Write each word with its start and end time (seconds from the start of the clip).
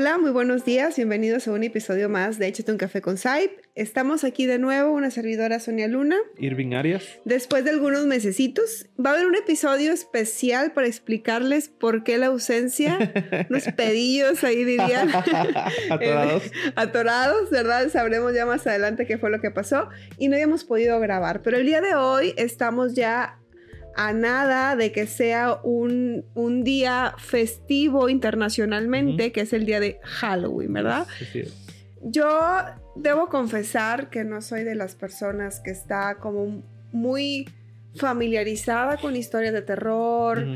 Hola, 0.00 0.16
muy 0.16 0.30
buenos 0.30 0.64
días, 0.64 0.94
bienvenidos 0.94 1.48
a 1.48 1.52
un 1.52 1.64
episodio 1.64 2.08
más 2.08 2.38
de 2.38 2.46
Échate 2.46 2.70
un 2.70 2.78
café 2.78 3.00
con 3.00 3.16
Saip. 3.16 3.50
Estamos 3.74 4.22
aquí 4.22 4.46
de 4.46 4.60
nuevo, 4.60 4.92
una 4.92 5.10
servidora 5.10 5.58
Sonia 5.58 5.88
Luna. 5.88 6.14
Irving 6.38 6.72
Arias. 6.74 7.02
Después 7.24 7.64
de 7.64 7.70
algunos 7.70 8.06
mesecitos, 8.06 8.86
va 9.04 9.10
a 9.10 9.14
haber 9.14 9.26
un 9.26 9.34
episodio 9.34 9.92
especial 9.92 10.70
para 10.70 10.86
explicarles 10.86 11.68
por 11.68 12.04
qué 12.04 12.16
la 12.16 12.26
ausencia, 12.26 12.96
unos 13.50 13.64
pedillos 13.76 14.44
ahí 14.44 14.62
dirían. 14.62 15.10
Atorados. 15.90 16.44
Atorados, 16.76 17.50
¿verdad? 17.50 17.88
Sabremos 17.88 18.32
ya 18.32 18.46
más 18.46 18.68
adelante 18.68 19.04
qué 19.04 19.18
fue 19.18 19.30
lo 19.30 19.40
que 19.40 19.50
pasó 19.50 19.88
y 20.16 20.28
no 20.28 20.36
habíamos 20.36 20.62
podido 20.62 21.00
grabar, 21.00 21.42
pero 21.42 21.56
el 21.56 21.66
día 21.66 21.80
de 21.80 21.96
hoy 21.96 22.34
estamos 22.36 22.94
ya 22.94 23.40
a 23.98 24.12
nada 24.12 24.76
de 24.76 24.92
que 24.92 25.08
sea 25.08 25.58
un, 25.64 26.24
un 26.34 26.62
día 26.62 27.14
festivo 27.18 28.08
internacionalmente, 28.08 29.32
que 29.32 29.40
es 29.40 29.52
el 29.52 29.66
día 29.66 29.80
de 29.80 29.98
Halloween, 30.04 30.72
¿verdad? 30.72 31.08
Sí, 31.18 31.24
sí. 31.32 31.42
Yo 32.02 32.28
debo 32.94 33.28
confesar 33.28 34.08
que 34.08 34.22
no 34.22 34.40
soy 34.40 34.62
de 34.62 34.76
las 34.76 34.94
personas 34.94 35.58
que 35.58 35.72
está 35.72 36.18
como 36.20 36.62
muy 36.92 37.48
familiarizada 37.96 38.98
con 38.98 39.16
historias 39.16 39.52
de 39.52 39.62
terror, 39.62 40.46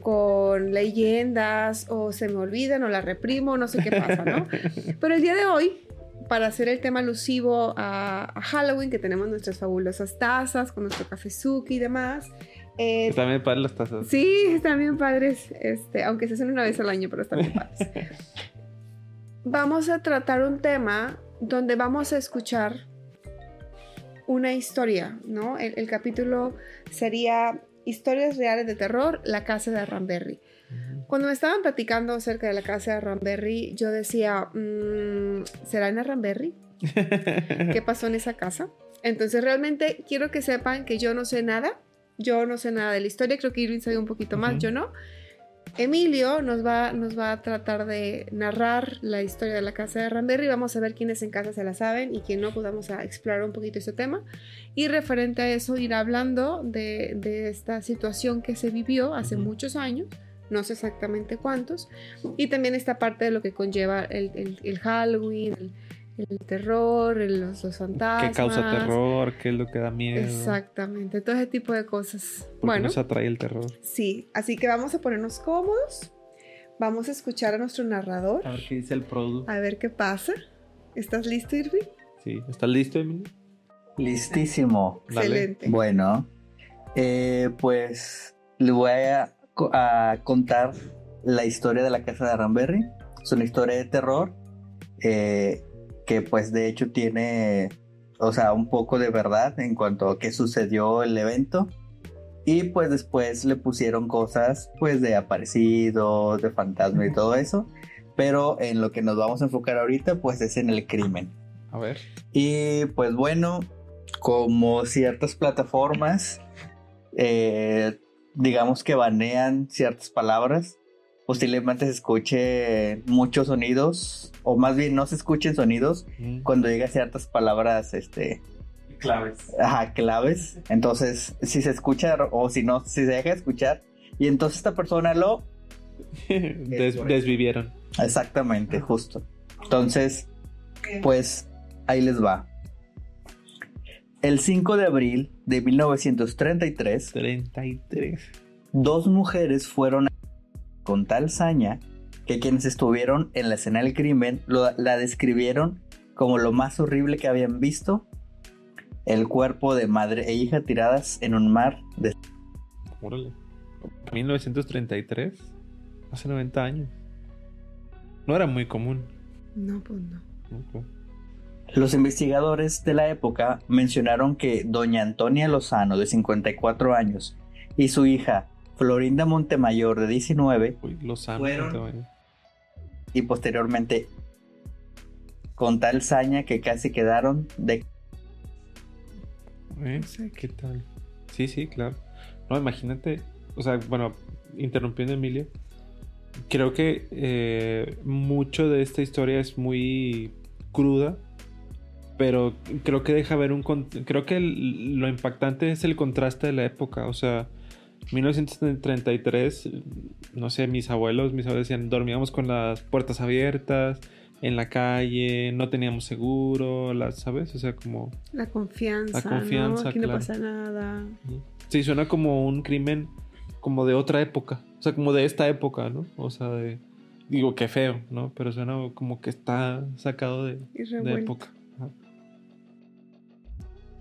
con 0.00 0.72
leyendas, 0.72 1.86
o 1.88 2.12
se 2.12 2.28
me 2.28 2.36
olvidan, 2.36 2.84
o 2.84 2.88
la 2.88 3.00
reprimo, 3.00 3.58
no 3.58 3.66
sé 3.66 3.82
qué 3.82 3.90
pasa, 3.90 4.24
¿no? 4.24 4.46
Pero 5.00 5.14
el 5.16 5.22
día 5.22 5.34
de 5.34 5.46
hoy, 5.46 5.88
para 6.28 6.46
hacer 6.46 6.68
el 6.68 6.80
tema 6.80 7.00
alusivo 7.00 7.74
a, 7.76 8.30
a 8.32 8.42
Halloween, 8.42 8.90
que 8.90 9.00
tenemos 9.00 9.26
nuestras 9.26 9.58
fabulosas 9.58 10.20
tazas 10.20 10.70
con 10.70 10.84
nuestro 10.84 11.08
cafezuki 11.08 11.74
y 11.74 11.78
demás, 11.80 12.30
eh, 12.78 13.08
Están 13.08 13.28
bien 13.28 13.42
padres 13.42 13.62
las 13.62 13.74
tazas. 13.74 14.06
Sí, 14.06 14.44
están 14.48 14.78
bien 14.78 14.98
padres, 14.98 15.52
este, 15.60 16.04
aunque 16.04 16.28
se 16.28 16.34
hacen 16.34 16.50
una 16.50 16.62
vez 16.62 16.78
al 16.80 16.88
año, 16.88 17.08
pero 17.08 17.22
están 17.22 17.40
bien 17.40 17.52
padres. 17.52 17.78
Vamos 19.44 19.88
a 19.88 20.02
tratar 20.02 20.42
un 20.42 20.60
tema 20.60 21.18
donde 21.40 21.74
vamos 21.74 22.12
a 22.12 22.16
escuchar 22.16 22.86
una 24.28 24.52
historia, 24.52 25.18
¿no? 25.24 25.58
El, 25.58 25.74
el 25.76 25.88
capítulo 25.88 26.54
sería 26.92 27.60
Historias 27.84 28.36
reales 28.36 28.66
de 28.66 28.76
terror, 28.76 29.20
la 29.24 29.44
casa 29.44 29.70
de 29.72 29.84
Ramberry. 29.84 30.40
Cuando 31.08 31.26
me 31.26 31.34
estaban 31.34 31.62
platicando 31.62 32.14
acerca 32.14 32.46
de 32.46 32.54
la 32.54 32.62
casa 32.62 32.94
de 32.94 33.00
Ramberry, 33.00 33.74
yo 33.74 33.90
decía, 33.90 34.48
mm, 34.54 35.44
¿será 35.66 35.88
en 35.88 36.02
Ramberry? 36.02 36.54
¿Qué 37.72 37.82
pasó 37.84 38.06
en 38.06 38.14
esa 38.14 38.34
casa? 38.34 38.70
Entonces 39.02 39.42
realmente 39.42 40.04
quiero 40.08 40.30
que 40.30 40.42
sepan 40.42 40.84
que 40.84 40.98
yo 40.98 41.12
no 41.12 41.24
sé 41.24 41.42
nada, 41.42 41.80
yo 42.22 42.46
no 42.46 42.56
sé 42.58 42.70
nada 42.72 42.92
de 42.92 43.00
la 43.00 43.06
historia, 43.06 43.36
creo 43.38 43.52
que 43.52 43.60
Irving 43.62 43.80
sabe 43.80 43.98
un 43.98 44.06
poquito 44.06 44.36
más, 44.38 44.52
Ujú. 44.52 44.60
yo 44.60 44.70
no. 44.72 44.92
Emilio 45.78 46.42
nos 46.42 46.64
va, 46.66 46.92
nos 46.92 47.18
va 47.18 47.32
a 47.32 47.40
tratar 47.40 47.86
de 47.86 48.26
narrar 48.30 48.98
la 49.00 49.22
historia 49.22 49.54
de 49.54 49.62
la 49.62 49.72
casa 49.72 50.00
de 50.00 50.10
Ramberry, 50.10 50.46
vamos 50.46 50.76
a 50.76 50.80
ver 50.80 50.94
quiénes 50.94 51.22
en 51.22 51.30
casa 51.30 51.54
se 51.54 51.64
la 51.64 51.72
saben 51.72 52.14
y 52.14 52.20
quién 52.20 52.42
no, 52.42 52.52
pues 52.52 52.64
vamos 52.64 52.90
a 52.90 53.02
explorar 53.04 53.42
un 53.42 53.52
poquito 53.52 53.78
ese 53.78 53.94
tema. 53.94 54.22
Y 54.74 54.88
referente 54.88 55.40
a 55.40 55.48
eso, 55.50 55.78
ir 55.78 55.94
hablando 55.94 56.60
de, 56.62 57.14
de 57.16 57.48
esta 57.48 57.80
situación 57.80 58.42
que 58.42 58.54
se 58.54 58.68
vivió 58.68 59.14
hace 59.14 59.36
Ujú. 59.36 59.44
muchos 59.44 59.74
años, 59.76 60.08
no 60.50 60.62
sé 60.62 60.74
exactamente 60.74 61.38
cuántos, 61.38 61.88
y 62.36 62.48
también 62.48 62.74
esta 62.74 62.98
parte 62.98 63.24
de 63.24 63.30
lo 63.30 63.40
que 63.40 63.52
conlleva 63.52 64.04
el, 64.04 64.30
el- 64.34 64.58
el 64.62 64.78
Halloween, 64.78 65.54
el, 65.58 65.70
el 66.18 66.38
terror, 66.46 67.20
el- 67.20 67.40
los, 67.40 67.64
los 67.64 67.76
fantasmas. 67.78 68.30
¿Qué 68.30 68.36
causa 68.36 68.70
terror? 68.70 69.34
¿Qué 69.38 69.48
es 69.50 69.54
lo 69.54 69.66
que 69.66 69.78
da 69.78 69.90
miedo? 69.90 70.20
Exactamente, 70.20 71.20
todo 71.20 71.34
ese 71.36 71.46
tipo 71.46 71.72
de 71.72 71.86
cosas. 71.86 72.46
¿Por 72.46 72.60
qué 72.60 72.66
Bueno, 72.66 72.84
nos 72.84 72.98
atrae 72.98 73.26
el 73.26 73.38
terror? 73.38 73.66
sí, 73.82 74.30
así 74.34 74.56
que 74.56 74.68
vamos 74.68 74.94
a 74.94 75.00
ponernos 75.00 75.38
cómodos, 75.40 76.12
vamos 76.78 77.08
a 77.08 77.12
escuchar 77.12 77.54
a 77.54 77.58
nuestro 77.58 77.84
narrador, 77.84 78.46
A 78.46 78.50
ver 78.52 78.60
qué 78.68 78.74
dice 78.76 78.94
el 78.94 79.02
producto. 79.02 79.50
a 79.50 79.58
ver 79.58 79.78
qué 79.78 79.88
pasa. 79.90 80.32
¿Estás 80.94 81.26
listo, 81.26 81.56
Irving? 81.56 81.86
Sí. 82.22 82.40
¿Estás 82.48 82.68
listo, 82.68 82.98
Emilio? 82.98 83.24
Listísimo. 83.96 85.04
Dale. 85.08 85.26
Excelente. 85.26 85.68
Bueno, 85.70 86.28
eh, 86.94 87.50
pues 87.58 88.36
le 88.58 88.72
voy 88.72 88.90
a 88.90 90.20
contar 90.24 90.72
la 91.24 91.44
historia 91.44 91.82
de 91.82 91.90
la 91.90 92.04
casa 92.04 92.28
de 92.28 92.36
Ramberry. 92.36 92.84
Es 93.22 93.32
una 93.32 93.44
historia 93.44 93.76
de 93.76 93.84
terror 93.86 94.34
eh, 95.02 95.64
que 96.06 96.22
pues 96.22 96.52
de 96.52 96.68
hecho 96.68 96.90
tiene, 96.92 97.70
o 98.18 98.32
sea, 98.32 98.52
un 98.52 98.68
poco 98.68 98.98
de 98.98 99.10
verdad 99.10 99.58
en 99.60 99.74
cuanto 99.74 100.08
a 100.08 100.18
qué 100.18 100.32
sucedió 100.32 101.02
el 101.02 101.16
evento. 101.16 101.68
Y 102.44 102.64
pues 102.64 102.90
después 102.90 103.44
le 103.44 103.56
pusieron 103.56 104.08
cosas 104.08 104.70
pues 104.80 105.00
de 105.00 105.14
aparecidos, 105.14 106.42
de 106.42 106.50
fantasma 106.50 107.06
y 107.06 107.12
todo 107.12 107.34
eso. 107.34 107.68
Pero 108.16 108.60
en 108.60 108.80
lo 108.80 108.92
que 108.92 109.02
nos 109.02 109.16
vamos 109.16 109.42
a 109.42 109.46
enfocar 109.46 109.78
ahorita 109.78 110.20
pues 110.20 110.40
es 110.40 110.56
en 110.56 110.70
el 110.70 110.86
crimen. 110.86 111.32
A 111.70 111.78
ver. 111.78 111.98
Y 112.32 112.86
pues 112.86 113.14
bueno, 113.14 113.60
como 114.20 114.84
ciertas 114.86 115.34
plataformas, 115.34 116.40
eh, 117.16 117.98
digamos 118.34 118.84
que 118.84 118.94
banean 118.94 119.68
ciertas 119.70 120.10
palabras, 120.10 120.78
posiblemente 121.32 121.84
se 121.86 121.92
escuche 121.92 123.02
muchos 123.06 123.46
sonidos, 123.48 124.32
o 124.42 124.56
más 124.56 124.76
bien 124.76 124.94
no 124.94 125.06
se 125.06 125.14
escuchen 125.16 125.54
sonidos 125.54 126.06
Mm. 126.18 126.40
cuando 126.42 126.68
llega 126.68 126.86
ciertas 126.88 127.26
palabras, 127.26 127.94
este, 127.94 128.40
Claves. 128.98 129.52
ajá, 129.60 129.92
claves. 129.94 130.58
Entonces, 130.68 131.34
si 131.42 131.62
se 131.62 131.70
escucha 131.70 132.16
o 132.30 132.48
si 132.50 132.62
no, 132.62 132.84
si 132.84 133.00
se 133.04 133.06
deja 133.06 133.30
de 133.30 133.36
escuchar, 133.36 133.82
y 134.18 134.26
entonces 134.28 134.58
esta 134.58 134.74
persona 134.74 135.14
lo 135.14 135.42
Des- 136.28 136.94
eso. 136.96 137.04
desvivieron. 137.04 137.72
Exactamente, 138.02 138.80
justo. 138.80 139.22
Entonces, 139.62 140.28
pues 141.02 141.48
ahí 141.86 142.00
les 142.00 142.22
va. 142.22 142.46
El 144.22 144.38
5 144.38 144.76
de 144.76 144.86
abril 144.86 145.30
de 145.46 145.60
1933, 145.62 147.12
33. 147.12 148.20
dos 148.72 149.06
mujeres 149.08 149.66
fueron 149.68 150.08
con 150.82 151.06
tal 151.06 151.30
saña 151.30 151.80
que 152.26 152.38
quienes 152.40 152.64
estuvieron 152.64 153.30
en 153.34 153.48
la 153.48 153.56
escena 153.56 153.82
del 153.82 153.94
crimen 153.94 154.40
lo- 154.46 154.70
la 154.76 154.96
describieron 154.96 155.80
como 156.14 156.38
lo 156.38 156.52
más 156.52 156.78
horrible 156.80 157.16
que 157.16 157.28
habían 157.28 157.58
visto. 157.60 158.06
El 159.06 159.26
cuerpo 159.26 159.74
de 159.74 159.88
madre 159.88 160.28
e 160.28 160.34
hija 160.34 160.60
tiradas 160.60 161.18
en 161.22 161.34
un 161.34 161.52
mar 161.52 161.80
de... 161.96 162.14
Órale. 163.00 163.32
1933. 164.12 165.32
Hace 166.12 166.28
90 166.28 166.62
años. 166.64 166.88
No 168.26 168.36
era 168.36 168.46
muy 168.46 168.66
común. 168.66 169.02
No, 169.56 169.80
pues 169.80 170.00
no. 170.02 170.20
Ok. 170.78 170.84
Los 171.74 171.94
investigadores 171.94 172.84
de 172.84 172.94
la 172.94 173.08
época 173.08 173.58
mencionaron 173.66 174.36
que 174.36 174.62
doña 174.64 175.02
Antonia 175.02 175.48
Lozano, 175.48 175.96
de 175.96 176.06
54 176.06 176.94
años, 176.94 177.36
y 177.76 177.88
su 177.88 178.04
hija 178.06 178.46
Florinda 178.86 179.26
Montemayor, 179.26 180.00
de 180.00 180.08
19, 180.08 180.76
Uy, 180.82 180.98
los. 181.02 181.24
Fueron- 181.26 182.04
y 183.14 183.22
posteriormente 183.22 184.08
con 185.54 185.78
tal 185.78 186.02
saña 186.02 186.42
que 186.42 186.60
casi 186.60 186.90
quedaron 186.90 187.46
de... 187.58 187.84
¿Eh? 189.84 190.00
¿Qué 190.34 190.48
tal? 190.48 190.82
Sí, 191.32 191.46
sí, 191.46 191.68
claro. 191.68 191.94
No, 192.50 192.56
imagínate. 192.58 193.20
O 193.54 193.62
sea, 193.62 193.78
bueno, 193.88 194.14
interrumpiendo 194.56 195.12
a 195.12 195.16
Emilio. 195.16 195.46
Creo 196.48 196.72
que 196.72 197.06
eh, 197.12 197.98
mucho 198.04 198.68
de 198.68 198.82
esta 198.82 199.00
historia 199.02 199.38
es 199.38 199.58
muy 199.58 200.32
cruda. 200.72 201.16
Pero 202.18 202.54
creo 202.82 203.02
que 203.04 203.14
deja 203.14 203.36
ver 203.36 203.52
un. 203.52 203.62
Creo 203.62 204.26
que 204.26 204.36
el- 204.38 204.96
lo 204.96 205.06
impactante 205.08 205.70
es 205.70 205.84
el 205.84 205.94
contraste 205.96 206.48
de 206.48 206.52
la 206.54 206.64
época. 206.64 207.06
O 207.06 207.14
sea, 207.14 207.46
1933, 208.10 209.70
no 210.34 210.50
sé, 210.50 210.66
mis 210.66 210.90
abuelos, 210.90 211.32
mis 211.32 211.46
abuelos 211.46 211.68
decían, 211.68 211.88
dormíamos 211.88 212.30
con 212.30 212.48
las 212.48 212.80
puertas 212.80 213.20
abiertas, 213.20 214.00
en 214.42 214.56
la 214.56 214.68
calle, 214.68 215.52
no 215.52 215.68
teníamos 215.68 216.04
seguro, 216.04 216.94
las, 216.94 217.20
¿sabes? 217.20 217.54
O 217.54 217.58
sea, 217.58 217.76
como. 217.76 218.10
La 218.32 218.46
confianza, 218.50 219.18
La 219.18 219.38
confianza, 219.38 219.84
¿no? 219.84 219.90
Aquí 219.90 219.98
no 220.00 220.04
claro. 220.04 220.18
pasa 220.18 220.36
nada. 220.36 221.06
Sí, 221.68 221.84
suena 221.84 222.08
como 222.08 222.44
un 222.44 222.62
crimen 222.62 223.08
como 223.60 223.86
de 223.86 223.94
otra 223.94 224.20
época. 224.20 224.60
O 224.80 224.82
sea, 224.82 224.94
como 224.94 225.12
de 225.12 225.24
esta 225.24 225.48
época, 225.48 225.88
¿no? 225.88 226.06
O 226.16 226.28
sea, 226.30 226.48
de... 226.50 226.78
Digo, 227.28 227.54
qué 227.54 227.68
feo, 227.68 228.00
¿no? 228.10 228.32
Pero 228.34 228.50
suena 228.50 228.74
como 228.94 229.20
que 229.20 229.30
está 229.30 229.86
sacado 229.96 230.44
de, 230.44 230.58
de 230.74 231.14
época. 231.14 231.52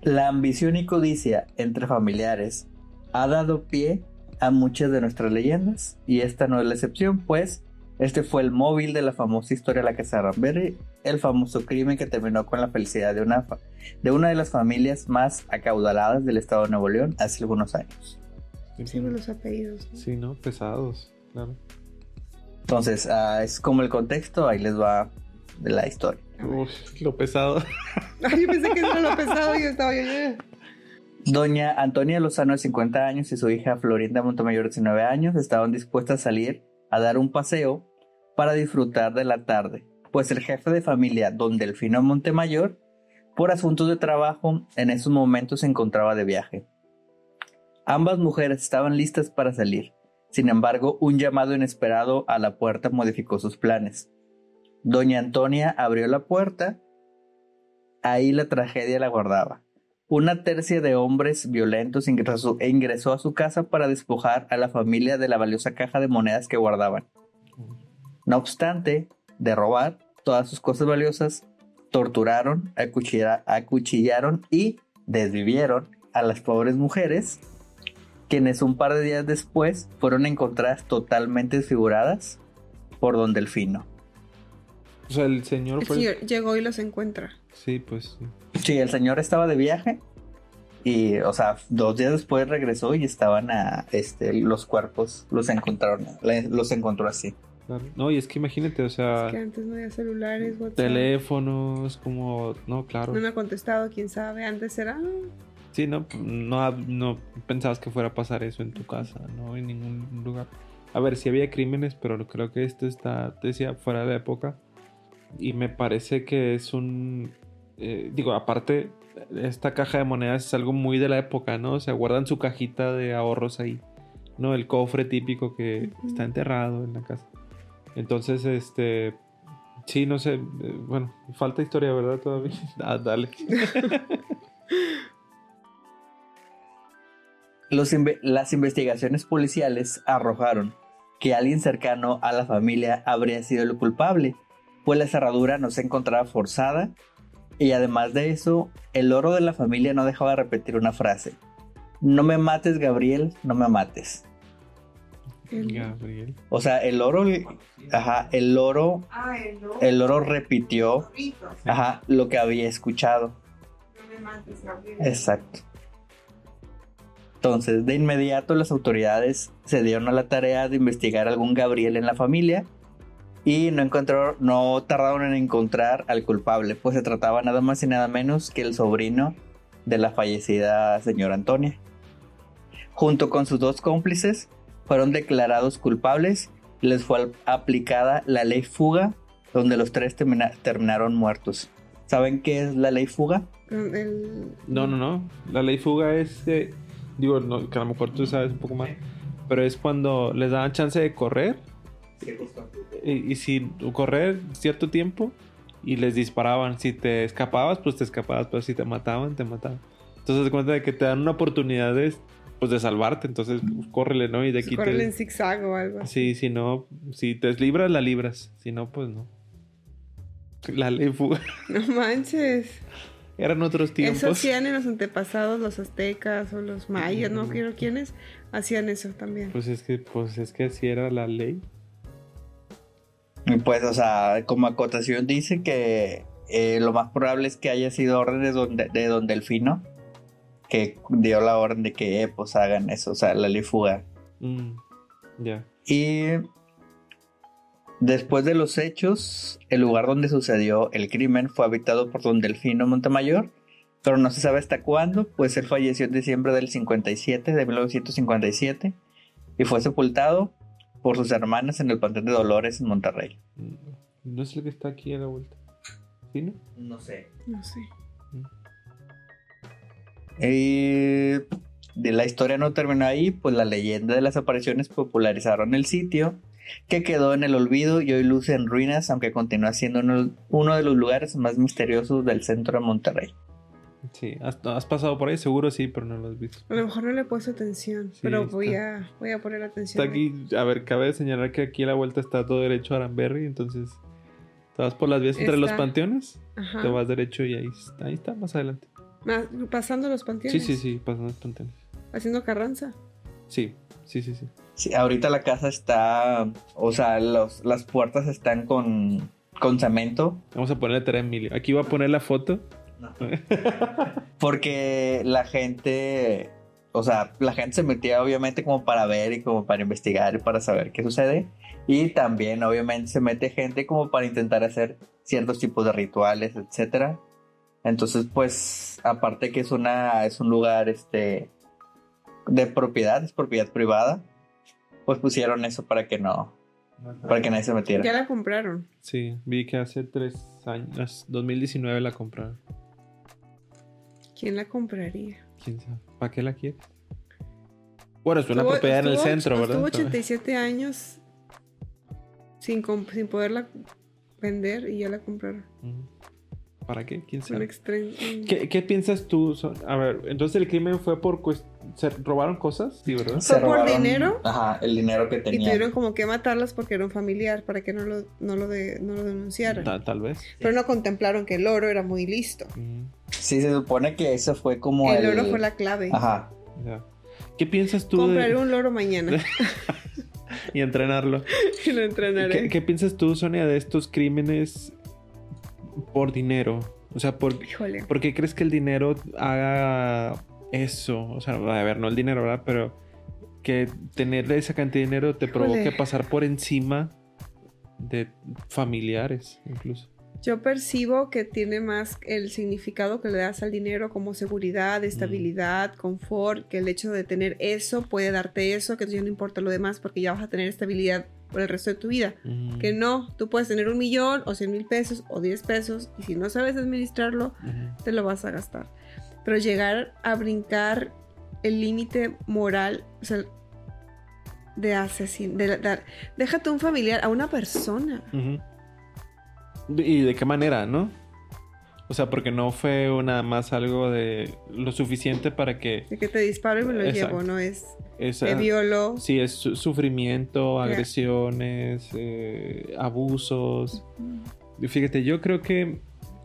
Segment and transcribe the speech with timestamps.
[0.02, 2.68] La ambición y codicia entre familiares
[3.14, 4.02] ha dado pie
[4.40, 7.64] a muchas de nuestras leyendas y esta no es la excepción, pues
[8.00, 11.66] este fue el móvil de la famosa historia de la Casa de Ramberry, el famoso
[11.66, 13.60] crimen que terminó con la felicidad de una, fa-
[14.02, 18.18] de una de las familias más acaudaladas del estado de Nuevo León hace algunos años.
[18.86, 19.88] Sí, los apellidos.
[19.92, 19.98] ¿no?
[19.98, 20.34] Sí, ¿no?
[20.34, 21.56] Pesados, claro.
[22.62, 25.10] Entonces, ah, es como el contexto, ahí les va
[25.60, 26.20] de la historia.
[26.44, 26.70] Uf,
[27.02, 27.62] lo pesado.
[28.24, 30.02] Ay, yo pensé que era lo pesado y yo estaba yo.
[31.26, 35.72] Doña Antonia Lozano de 50 años y su hija Florinda Montemayor de 19 años estaban
[35.72, 37.88] dispuestas a salir a dar un paseo
[38.36, 42.80] para disfrutar de la tarde, pues el jefe de familia, don Delfino Montemayor,
[43.36, 46.66] por asuntos de trabajo, en esos momentos se encontraba de viaje.
[47.86, 49.94] Ambas mujeres estaban listas para salir.
[50.32, 54.10] Sin embargo, un llamado inesperado a la puerta modificó sus planes.
[54.84, 56.80] Doña Antonia abrió la puerta.
[58.02, 59.62] Ahí la tragedia la guardaba.
[60.14, 65.18] Una tercia de hombres violentos ingresó, ingresó a su casa para despojar a la familia
[65.18, 67.06] de la valiosa caja de monedas que guardaban.
[68.26, 69.08] No obstante,
[69.40, 71.46] de robar todas sus cosas valiosas,
[71.92, 77.40] torturaron, acuchilla- acuchillaron y desvivieron a las pobres mujeres,
[78.28, 82.38] quienes un par de días después fueron encontradas totalmente desfiguradas
[83.00, 83.86] por don Delfino.
[85.10, 85.96] O sea, el señor El fue.
[85.96, 87.32] señor llegó y los encuentra.
[87.54, 88.26] Sí, pues sí.
[88.64, 90.00] Sí, el señor estaba de viaje
[90.84, 96.06] y, o sea, dos días después regresó y estaban a, este, los cuerpos, los encontraron,
[96.50, 97.34] los encontró así.
[97.96, 100.76] No, y es que imagínate, o sea, Es que antes no había celulares, WhatsApp.
[100.76, 102.54] teléfonos, como.
[102.68, 103.14] No, claro.
[103.14, 104.44] No me ha contestado, quién sabe.
[104.44, 105.00] Antes era.
[105.72, 107.18] Sí, no, no, no
[107.48, 110.48] pensabas que fuera a pasar eso en tu casa, no en ningún lugar.
[110.94, 114.16] A ver, sí había crímenes, pero creo que esto está, te decía, fuera de la
[114.16, 114.58] época.
[115.40, 117.32] Y me parece que es un.
[117.82, 118.92] Eh, digo, aparte,
[119.36, 121.74] esta caja de monedas es algo muy de la época, ¿no?
[121.74, 123.82] O sea, guardan su cajita de ahorros ahí,
[124.38, 124.54] ¿no?
[124.56, 127.28] El cofre típico que está enterrado en la casa.
[127.96, 129.16] Entonces, este.
[129.88, 130.36] Sí, no sé.
[130.36, 130.40] eh,
[130.88, 132.20] bueno, falta historia, ¿verdad?
[132.20, 132.52] Todavía.
[132.80, 133.30] Ah, dale.
[137.70, 140.74] Los inve- las investigaciones policiales arrojaron
[141.20, 144.36] que alguien cercano a la familia habría sido el culpable,
[144.84, 146.90] pues la cerradura no se encontraba forzada
[147.64, 151.34] y además de eso, el oro de la familia no dejaba de repetir una frase.
[152.02, 154.26] No me mates, Gabriel, no me mates.
[155.52, 156.34] el- Gabriel.
[156.50, 157.26] O sea, el oro,
[157.92, 159.36] ajá, el oro, Ah,
[159.82, 161.12] el oro repitió,
[161.66, 163.34] ajá, lo que había escuchado.
[164.00, 164.98] No me mates, Gabriel.
[165.02, 165.60] Exacto.
[167.36, 172.06] Entonces, de inmediato las autoridades se dieron a la tarea de investigar algún Gabriel en
[172.06, 172.64] la familia
[173.46, 177.88] y no encontraron, no tardaron en encontrar al culpable, pues se trataba nada más y
[177.88, 179.36] nada menos que el sobrino
[179.86, 181.78] de la fallecida señora Antonia.
[182.94, 184.48] Junto con sus dos cómplices,
[184.86, 186.50] fueron declarados culpables
[186.82, 189.14] y les fue aplicada la ley fuga,
[189.54, 191.70] donde los tres termina- terminaron muertos.
[192.06, 193.44] ¿Saben qué es la ley fuga?
[193.70, 195.24] El- No, no, no.
[195.52, 196.74] La ley fuga es, eh,
[197.18, 198.90] digo, no, que a lo mejor tú sabes un poco más,
[199.48, 201.58] pero es cuando les daban chance de correr
[203.04, 205.32] y, y si correr cierto tiempo
[205.84, 206.80] y les disparaban.
[206.80, 209.80] Si te escapabas, pues te escapabas, pero si te mataban, te mataban.
[210.18, 212.14] Entonces te cuenta de que te dan una oportunidad de,
[212.60, 214.46] pues, de salvarte, entonces pues, córrele, ¿no?
[214.46, 215.04] Y de aquí Correr te...
[215.04, 216.06] en zigzag o algo.
[216.06, 218.54] Sí, si no, si te libras, la libras.
[218.58, 219.28] Si no, pues no.
[220.68, 221.42] La ley fuga.
[221.70, 222.82] No manches.
[223.38, 224.24] Eran otros Eso tiempos.
[224.24, 228.14] hacían en los antepasados, los aztecas o los mayas, no quiero quiénes,
[228.52, 229.50] hacían eso también.
[229.52, 231.60] Pues es que, pues es que así era la ley.
[233.46, 237.92] Y pues, o sea, como acotación dice que eh, lo más probable es que haya
[237.92, 239.82] sido orden de don, de don Delfino
[240.72, 244.06] que dio la orden de que eh, pues hagan eso, o sea, la ley fuga.
[244.40, 244.72] Mm,
[245.40, 245.66] ya.
[245.86, 246.28] Y
[248.00, 252.88] después de los hechos, el lugar donde sucedió el crimen fue habitado por don Delfino
[252.88, 253.52] Montemayor,
[254.02, 258.94] pero no se sabe hasta cuándo, pues él falleció en diciembre del 57, de 1957,
[259.58, 260.54] y fue sepultado
[261.02, 263.40] por sus hermanas en el Panteón de Dolores en Monterrey.
[263.56, 263.74] Mm,
[264.24, 265.56] No es el que está aquí a la vuelta.
[266.34, 266.54] ¿Sí, no?
[266.78, 267.28] No sé.
[267.48, 267.80] No sé.
[270.40, 271.34] Y
[271.96, 276.36] de la historia no terminó ahí, pues la leyenda de las apariciones popularizaron el sitio,
[276.88, 280.76] que quedó en el olvido y hoy luce en ruinas, aunque continúa siendo uno, uno
[280.76, 283.34] de los lugares más misteriosos del centro de Monterrey.
[284.14, 284.36] Sí.
[284.42, 285.38] ¿Has, has pasado por ahí?
[285.38, 286.60] Seguro sí, pero no lo has visto.
[286.70, 288.56] A lo mejor no le he puesto atención, Sí, pero está.
[288.56, 290.04] voy a, voy a poner atención.
[290.04, 292.98] Está aquí, a ver, cabe señalar que aquí a la vuelta está todo derecho a
[292.98, 293.92] Aranberry, entonces
[294.76, 296.82] te vas por las vías entre los panteones, Ajá.
[296.82, 298.88] te vas derecho y ahí está, ahí está, más adelante.
[299.70, 300.66] Pasando los Sí, panteones.
[300.66, 301.74] sí, sí, pasando los panteones.
[302.14, 302.94] Haciendo carranza.
[303.48, 304.48] Sí, sí, sí, sí.
[304.74, 309.30] Sí, ahorita la casa está, o sea, los- las puertas están con,
[309.60, 311.52] con cemento, Vamos a ponerle tarea a Emilio.
[311.56, 312.60] Aquí va a poner la foto.
[314.40, 316.50] porque la gente,
[316.92, 320.40] o sea, la gente se metía obviamente como para ver y como para investigar y
[320.40, 321.48] para saber qué sucede.
[321.88, 327.20] Y también, obviamente, se mete gente como para intentar hacer ciertos tipos de rituales, etcétera.
[327.84, 331.50] Entonces, pues, aparte que es una, es un lugar, este,
[332.48, 334.24] de propiedad, es propiedad privada,
[335.06, 336.54] pues pusieron eso para que no,
[337.28, 338.04] para que nadie se metiera.
[338.04, 338.88] Ya la compraron.
[339.02, 342.60] Sí, vi que hace tres años, 2019 la compraron.
[344.42, 345.38] ¿Quién la compraría?
[345.64, 346.00] ¿Quién sabe?
[346.18, 346.76] ¿Para qué la quiere?
[348.24, 349.86] Bueno, es una propiedad en el centro, ¿verdad?
[349.86, 351.20] Estuvo 87 años
[352.58, 353.70] sin, poderla
[354.42, 355.64] vender y ya la compraron.
[356.94, 357.24] ¿Para qué?
[357.26, 357.64] ¿Quién Un sabe?
[357.64, 358.10] extremo.
[358.48, 359.56] ¿Qué, qué piensas tú?
[359.88, 361.42] A ver, entonces el crimen fue por...
[361.42, 361.64] cuest-
[361.96, 363.02] ¿Se robaron cosas?
[363.06, 363.40] Sí, ¿verdad?
[363.40, 364.42] ¿Fue por dinero?
[364.44, 365.60] Ajá, el dinero que Y tenía.
[365.72, 369.00] tuvieron como que matarlas porque era un familiar para que no lo, no lo, de-
[369.00, 369.86] no lo denunciaran.
[369.86, 370.40] Ta- tal vez.
[370.60, 372.66] Pero no contemplaron que el oro era muy listo.
[372.72, 373.06] Ujú.
[373.32, 375.40] Sí, se supone que eso fue como el el...
[375.40, 376.10] oro fue la clave.
[376.12, 376.52] Ajá.
[376.86, 377.04] Ya.
[377.58, 378.56] ¿Qué piensas tú Compraré de...
[378.58, 379.42] un loro mañana
[380.74, 381.44] y entrenarlo?
[381.86, 382.64] y lo entrenaré.
[382.64, 384.94] ¿Qué, qué piensas tú, Sonia, de estos crímenes
[386.06, 386.80] por dinero?
[387.14, 388.04] O sea, por, Híjole.
[388.06, 391.24] ¿por qué crees que el dinero haga eso?
[391.30, 392.64] O sea, a ver, no el dinero, ¿verdad?
[392.66, 393.00] Pero
[393.64, 395.66] que tener esa cantidad de dinero te Híjole.
[395.66, 397.10] provoque pasar por encima
[398.00, 398.30] de
[398.70, 400.10] familiares, incluso.
[400.42, 405.94] Yo percibo que tiene más el significado que le das al dinero como seguridad, estabilidad,
[405.94, 409.70] confort, que el hecho de tener eso puede darte eso, que ya no importa lo
[409.70, 412.34] demás porque ya vas a tener estabilidad por el resto de tu vida.
[412.80, 416.24] Que no, tú puedes tener un millón o cien mil pesos o diez pesos y
[416.24, 417.54] si no sabes administrarlo,
[418.04, 418.90] te lo vas a gastar.
[419.44, 421.12] Pero llegar a brincar
[421.64, 423.44] el límite moral, o sea,
[424.76, 426.04] de asesino, de dar,
[426.38, 428.24] déjate un familiar a una persona.
[429.90, 431.12] ¿Y de qué manera, no?
[432.12, 436.28] O sea, porque no fue nada más algo de lo suficiente para que De que
[436.28, 437.38] te disparo y me lo Exacto.
[437.38, 437.86] llevo, no es
[438.20, 439.16] esa, te violó.
[439.16, 444.04] Sí, es su- sufrimiento, agresiones, eh, abusos.
[444.82, 446.02] Y Fíjate, yo creo que.